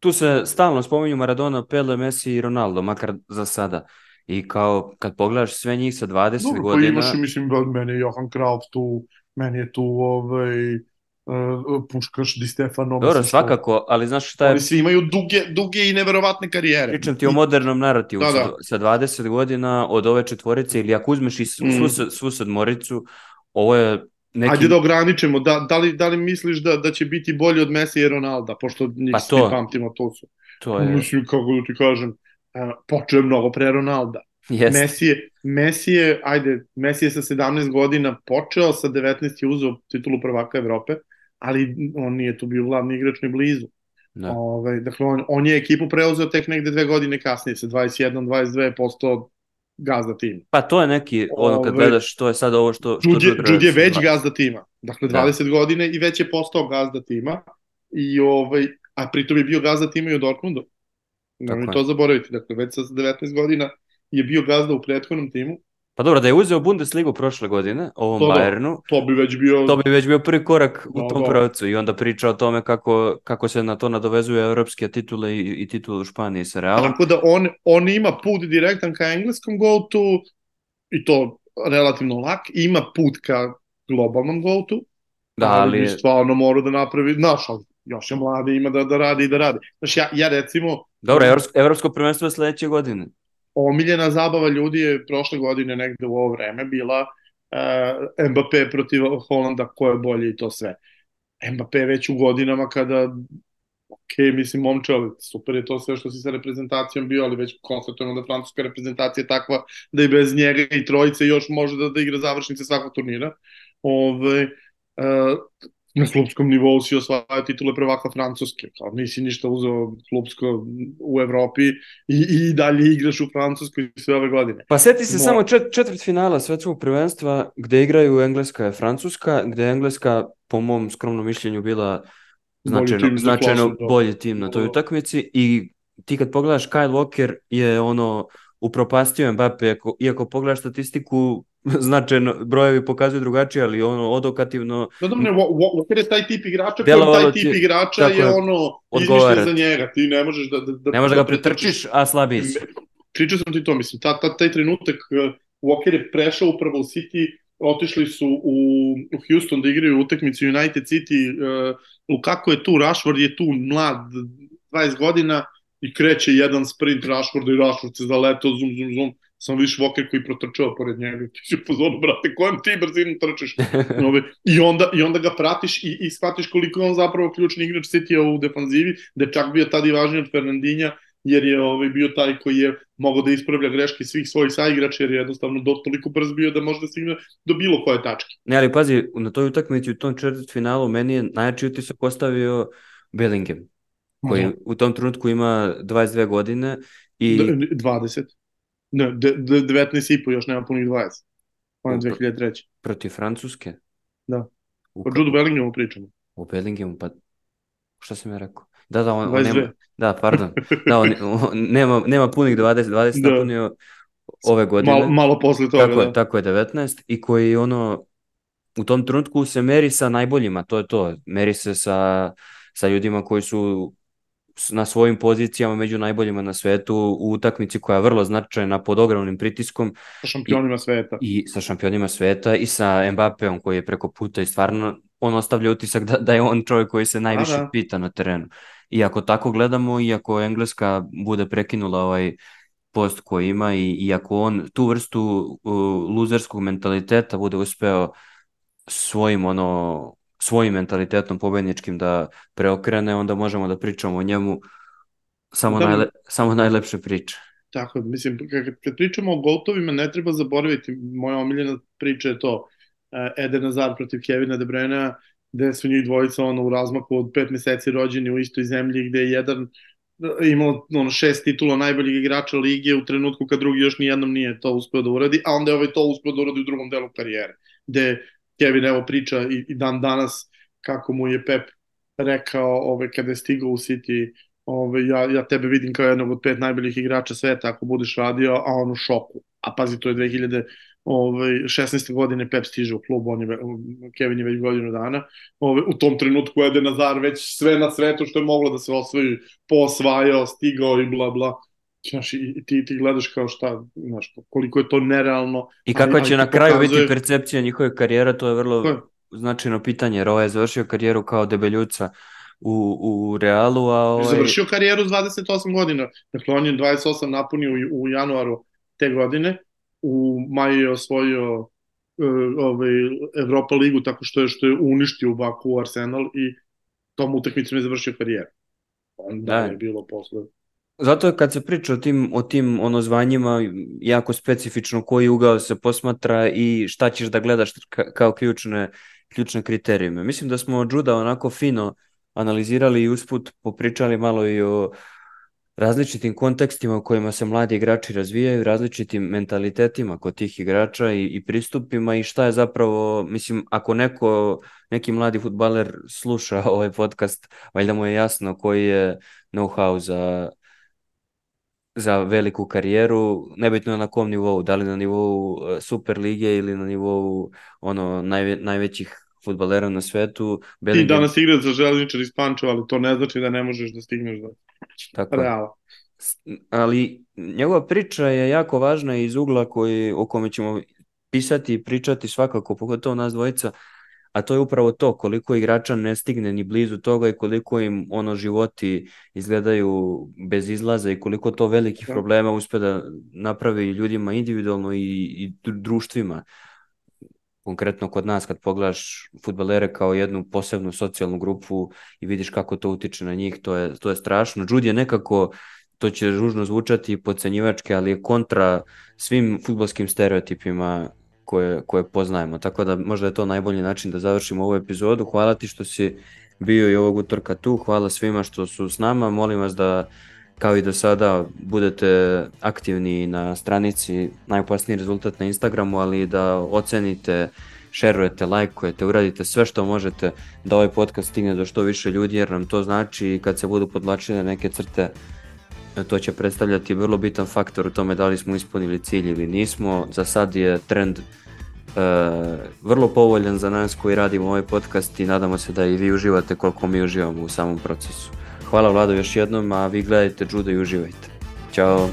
[0.00, 3.86] tu se stalno spominju Maradona, Pele, Messi i Ronaldo, makar za sada.
[4.26, 6.86] I kao, kad pogledaš sve njih sa 20 Dobro, godina...
[6.86, 9.02] Dobro, imaš, mislim, meni je Johan Krauf tu,
[9.38, 12.98] meni je tu ovaj, uh, Puškaš, Di Stefano.
[12.98, 14.50] Dobro, svakako, ali znaš šta je...
[14.50, 16.92] Ali svi imaju duge, duge i neverovatne karijere.
[16.92, 18.22] Pričam ti o modernom narativu.
[18.22, 18.54] Da, da.
[18.60, 22.10] Sa 20 godina od ove četvorice, ili ako uzmeš i svu, mm.
[22.10, 23.04] svu sedmoricu,
[23.52, 24.52] ovo je neki...
[24.52, 27.70] Ajde da ograničemo, da, da, li, da li misliš da, da će biti bolji od
[27.70, 30.26] Messi i Ronalda, pošto njih pa to, svi pamtimo, to su.
[30.60, 30.88] To je...
[30.88, 32.16] Mislim, kako da ti kažem,
[32.86, 34.20] počeo je mnogo pre Ronalda.
[34.48, 34.72] Yes.
[34.72, 39.76] Messi je, Messi je, ajde, Messi je sa 17 godina počeo, sa 19 je uzeo
[39.88, 40.96] titulu prvaka Evrope,
[41.38, 43.66] ali on nije tu bio glavni igrač ni blizu.
[44.14, 44.30] Da.
[44.30, 48.72] Ove, ovaj, dakle, on, on je ekipu preuzeo tek negde dve godine kasnije, sa 21-22
[48.76, 49.30] postao
[49.76, 50.40] gazda tima.
[50.50, 53.00] Pa to je neki, ono kad Ove, ovaj, gledaš, to je sad ovo što...
[53.00, 55.50] što Jude, Jude je već gazda tima, dakle 20 da.
[55.50, 57.40] godine i već je postao gazda tima,
[57.90, 60.64] i ovaj, a pritom je bio gazda tima i od Dortmundu.
[61.38, 63.70] Nemoj to zaboraviti, dakle već sa 19 godina
[64.10, 65.58] je bio gazda u prethodnom timu.
[65.98, 69.38] Pa dobro, da je uzeo Bundesligu prošle godine, ovom to, da, Bayernu, to bi već
[69.38, 71.28] bio to bi već bio prvi korak u da, tom da.
[71.28, 75.40] pravcu i onda priča o tome kako, kako se na to nadovezuje evropske titule i,
[75.40, 76.90] i titule u Španiji sa Realom.
[76.90, 80.22] Tako da on, on ima put direktan ka engleskom goltu
[80.90, 81.38] i to
[81.70, 83.52] relativno lak, ima put ka
[83.88, 84.84] globalnom goltu,
[85.36, 85.78] da, ali...
[85.78, 89.28] ali stvarno mora da napravi, znaš, ali još je mladi, ima da, da radi i
[89.28, 89.58] da radi.
[89.78, 90.84] Znaš, ja, ja recimo...
[91.02, 93.06] Dobro, evropsko, evropsko prvenstvo je sledeće godine
[93.66, 99.68] omiljena zabava ljudi je prošle godine negde u ovo vreme bila uh, Mbappé protiv Holanda,
[99.68, 100.74] ko je bolji i to sve.
[101.52, 103.08] Mbappé već u godinama kada
[103.88, 107.58] ok, mislim, momče, ali super je to sve što si sa reprezentacijom bio, ali već
[107.62, 111.88] konstatujemo da francuska reprezentacija je takva da i bez njega i trojice još može da,
[111.88, 113.32] da igra završnice svakog turnira.
[113.82, 115.38] Ove, uh,
[115.94, 120.66] na klubskom nivou si osvaja titule prvaka Francuske, kao nisi ništa uzeo klubsko
[121.00, 121.62] u Evropi
[122.08, 124.64] i, i dalje igraš u Francuskoj sve ove godine.
[124.68, 125.24] Pa seti se Mo...
[125.24, 130.60] samo čet, četvrt finala svetskog prvenstva gde igraju Engleska i Francuska, gde je Engleska po
[130.60, 132.04] mom skromnom mišljenju bila
[132.64, 135.72] značajno, bolji tim značajno klasu, bolji tim na toj utakmici i
[136.04, 138.28] ti kad pogledaš Kyle Walker je ono
[138.60, 141.44] upropastio Mbappe, iako, iako pogledaš statistiku
[141.88, 144.88] značajno, brojevi pokazuju drugačije, ali ono odokativno...
[145.00, 148.26] Da, da, ne, Walker je taj tip igrača, koji taj tip igrača je, je.
[148.26, 150.60] ono izmišljen za njega, ti ne možeš da...
[150.60, 152.58] da, da ne možeš da ga pretrčiš, a slabiji si.
[153.12, 156.82] Pričao sam ti to, mislim, ta, ta, taj trenutak uh, Walker je prešao upravo u
[156.82, 157.26] City,
[157.58, 158.56] otišli su u,
[158.92, 161.76] u Houston da igraju utakmicu United City, uh,
[162.08, 163.96] Lukaku je tu, Rashford je tu mlad,
[164.72, 165.44] 20 godina,
[165.80, 170.10] i kreće jedan sprint Rashforda i Rashford se zaletao, zum, zum, zum, sam viš Walker
[170.10, 171.56] koji protrčava pored njega, ti si
[172.02, 173.56] brate, kojem ti brzinu trčeš?
[174.08, 177.64] Ove, I, onda, I onda ga pratiš i, i shvatiš koliko je on zapravo ključni
[177.64, 180.92] igrač City u defanzivi, da je čak bio tada i važniji od Fernandinja,
[181.24, 185.10] jer je ovaj, bio taj koji je mogao da ispravlja greške svih svojih saigrača, jer
[185.10, 188.34] je jednostavno do, toliko brz bio da može da stigne do bilo koje tačke.
[188.44, 192.68] Ne, ali pazi, na toj utakmici u tom četvrt finalu meni je najjači utisak ostavio
[193.12, 193.58] Bellingham,
[194.20, 194.56] koji uh -huh.
[194.66, 196.76] u tom trenutku ima 22 godine
[197.18, 197.38] i...
[197.38, 198.37] 20.
[198.90, 201.24] Ne, 19 i po, još nema punih 20.
[201.82, 202.66] On je 2003.
[202.80, 203.72] Protiv Francuske?
[204.26, 204.48] Da.
[204.94, 206.06] O Judu Bellinghamu pričamo.
[206.34, 207.10] O Bellinghamu, pa
[207.98, 208.64] šta sam ja rekao?
[208.88, 210.50] Da, da, on, on nema, da, pardon.
[210.86, 211.14] Da, on,
[211.50, 213.30] on nema, nema punih 20, 20 da.
[213.30, 213.74] napunio
[214.44, 214.92] ove godine.
[214.92, 216.02] Malo, malo posle toga, tako da.
[216.02, 217.02] Je, tako je, 19.
[217.06, 218.04] I koji ono,
[218.78, 221.14] u tom trenutku se meri sa najboljima, to je to.
[221.26, 222.32] Meri se sa,
[222.74, 223.92] sa ljudima koji su
[224.70, 229.38] na svojim pozicijama među najboljima na svetu u utakmici koja je vrlo značajna pod ogromnim
[229.38, 229.94] pritiskom.
[230.20, 231.18] Sa šampionima I, sveta.
[231.20, 235.70] I sa šampionima sveta i sa Mbappeom koji je preko puta i stvarno on ostavlja
[235.70, 237.68] utisak da, da je on čovjek koji se najviše da.
[237.72, 238.46] pita na terenu.
[238.90, 242.36] I ako tako gledamo, i ako Engleska bude prekinula ovaj
[242.92, 245.20] post koji ima i, i ako on tu vrstu
[245.62, 245.72] uh,
[246.16, 248.12] luzerskog mentaliteta bude uspeo
[248.86, 254.60] svojim ono svojim mentalitetom pobedničkim da preokrene, onda možemo da pričamo o njemu
[255.52, 257.36] samo, da, najle, samo najlepše priče.
[257.70, 258.38] Tako, mislim,
[258.84, 263.96] kad pričamo o Goltovima, ne treba zaboraviti, moja omiljena priča je to, uh, Eden Hazard
[263.96, 265.14] protiv Kevina De Bruyne,
[265.52, 269.18] gde su njih dvojica ono, u razmaku od pet meseci rođeni u istoj zemlji, gde
[269.18, 269.68] je jedan
[270.44, 274.72] imao ono, šest titula najboljeg igrača lige u trenutku kad drugi još nijednom nije to
[274.72, 277.54] uspeo da uradi, a onda je ovaj to uspeo da uradi u drugom delu karijere,
[277.86, 278.18] gde
[278.58, 280.50] Kevin evo priča i, i dan danas
[280.80, 281.62] kako mu je Pep
[282.18, 284.32] rekao ove, kada je stigao u City
[284.68, 288.52] ove, ja, ja tebe vidim kao jednog od pet najboljih igrača sveta ako budeš radio,
[288.52, 289.40] a on u šoku.
[289.60, 290.62] A pazi, to je 2000,
[291.04, 292.12] ovaj, 16.
[292.12, 293.58] godine Pep stiže u klub, on je,
[294.18, 295.22] Kevin je već godinu dana.
[295.60, 298.92] Ovaj, u tom trenutku Eden Nazar već sve na svetu što je moglo da se
[298.92, 299.38] osvoji,
[299.68, 301.54] posvajao, stigao i bla bla.
[302.10, 305.68] Znaš, i ti, ti gledaš kao šta, znaš, koliko je to nerealno.
[305.84, 307.00] I kako će na kraju pokazuje...
[307.00, 308.96] biti percepcija njihove karijera, to je vrlo to je.
[309.30, 312.10] značajno pitanje, jer ovaj je završio karijeru kao debeljuca
[312.60, 314.24] u, u Realu, a ovaj...
[314.24, 318.64] Završio karijeru s 28 godina, dakle on je 28 napunio u, u januaru
[318.96, 319.58] te godine,
[320.02, 321.68] u maju je osvojio uh,
[322.58, 322.90] ovaj,
[323.36, 326.54] Evropa ligu tako što je, što je uništio u Baku Arsenal i
[327.14, 328.50] tom utakmicom je završio karijeru.
[329.16, 329.58] Onda da.
[329.58, 330.42] je bilo posle
[330.98, 333.60] Zato kad se priča o tim, o tim ono zvanjima,
[334.00, 338.90] jako specifično koji ugao se posmatra i šta ćeš da gledaš ka, kao ključne,
[339.28, 340.24] ključne kriterijume.
[340.24, 341.94] Mislim da smo Juda onako fino
[342.34, 344.90] analizirali i usput popričali malo i o
[345.76, 351.44] različitim kontekstima u kojima se mladi igrači razvijaju, različitim mentalitetima kod tih igrača i, i
[351.44, 357.94] pristupima i šta je zapravo, mislim, ako neko, neki mladi futbaler sluša ovaj podcast, valjda
[357.94, 359.18] mu je jasno koji je
[359.52, 360.50] know-how za,
[362.00, 366.76] za veliku karijeru, nebitno na kom nivou, da li na nivou e, Super lige ili
[366.76, 367.50] na nivou
[367.80, 369.14] ono najve, najvećih
[369.44, 370.60] futbalera na svetu.
[370.80, 371.08] Bellingham...
[371.08, 374.00] Ti danas igraš za železničar iz Pančeva, ali to ne znači da ne možeš da
[374.00, 374.48] stigneš do
[375.12, 375.74] Tako Reala.
[376.70, 380.80] Ali njegova priča je jako važna iz ugla koji, o kome ćemo
[381.30, 383.72] pisati i pričati svakako, pogotovo nas dvojica,
[384.38, 388.06] a to je upravo to koliko igrača ne stigne ni blizu toga i koliko im
[388.10, 390.20] ono životi izgledaju
[390.50, 392.12] bez izlaza i koliko to velikih da.
[392.12, 393.02] problema uspe da
[393.32, 396.44] napravi ljudima individualno i, i društvima
[397.68, 401.90] konkretno kod nas kad pogledaš futbalere kao jednu posebnu socijalnu grupu
[402.20, 404.66] i vidiš kako to utiče na njih, to je, to je strašno.
[404.70, 405.50] Jude je nekako,
[405.98, 408.82] to će ružno zvučati pocenjivačke, ali je kontra
[409.16, 411.10] svim futbolskim stereotipima
[411.48, 412.58] koje, koje poznajemo.
[412.58, 415.24] Tako da možda je to najbolji način da završimo ovu epizodu.
[415.24, 416.16] Hvala ti što si
[416.58, 417.76] bio i ovog utorka tu.
[417.76, 419.30] Hvala svima što su s nama.
[419.30, 420.08] Molim vas da
[420.58, 427.48] kao i do sada budete aktivni na stranici najopasniji rezultat na Instagramu, ali da ocenite,
[427.90, 430.30] šerujete, lajkujete, uradite sve što možete
[430.64, 433.88] da ovaj podcast stigne do što više ljudi jer nam to znači kad se budu
[433.88, 435.08] podlačile neke crte
[436.04, 440.06] to će predstavljati vrlo bitan faktor u tome da li smo ispunili cilj ili nismo.
[440.12, 441.24] Za sad je trend uh,
[442.82, 446.54] vrlo povoljan za nas koji radimo ovaj podcast i nadamo se da i vi uživate
[446.54, 448.30] koliko mi uživamo u samom procesu.
[448.70, 451.28] Hvala Vlado još jednom, a vi gledajte Judo i uživajte.
[451.72, 452.08] Ćao!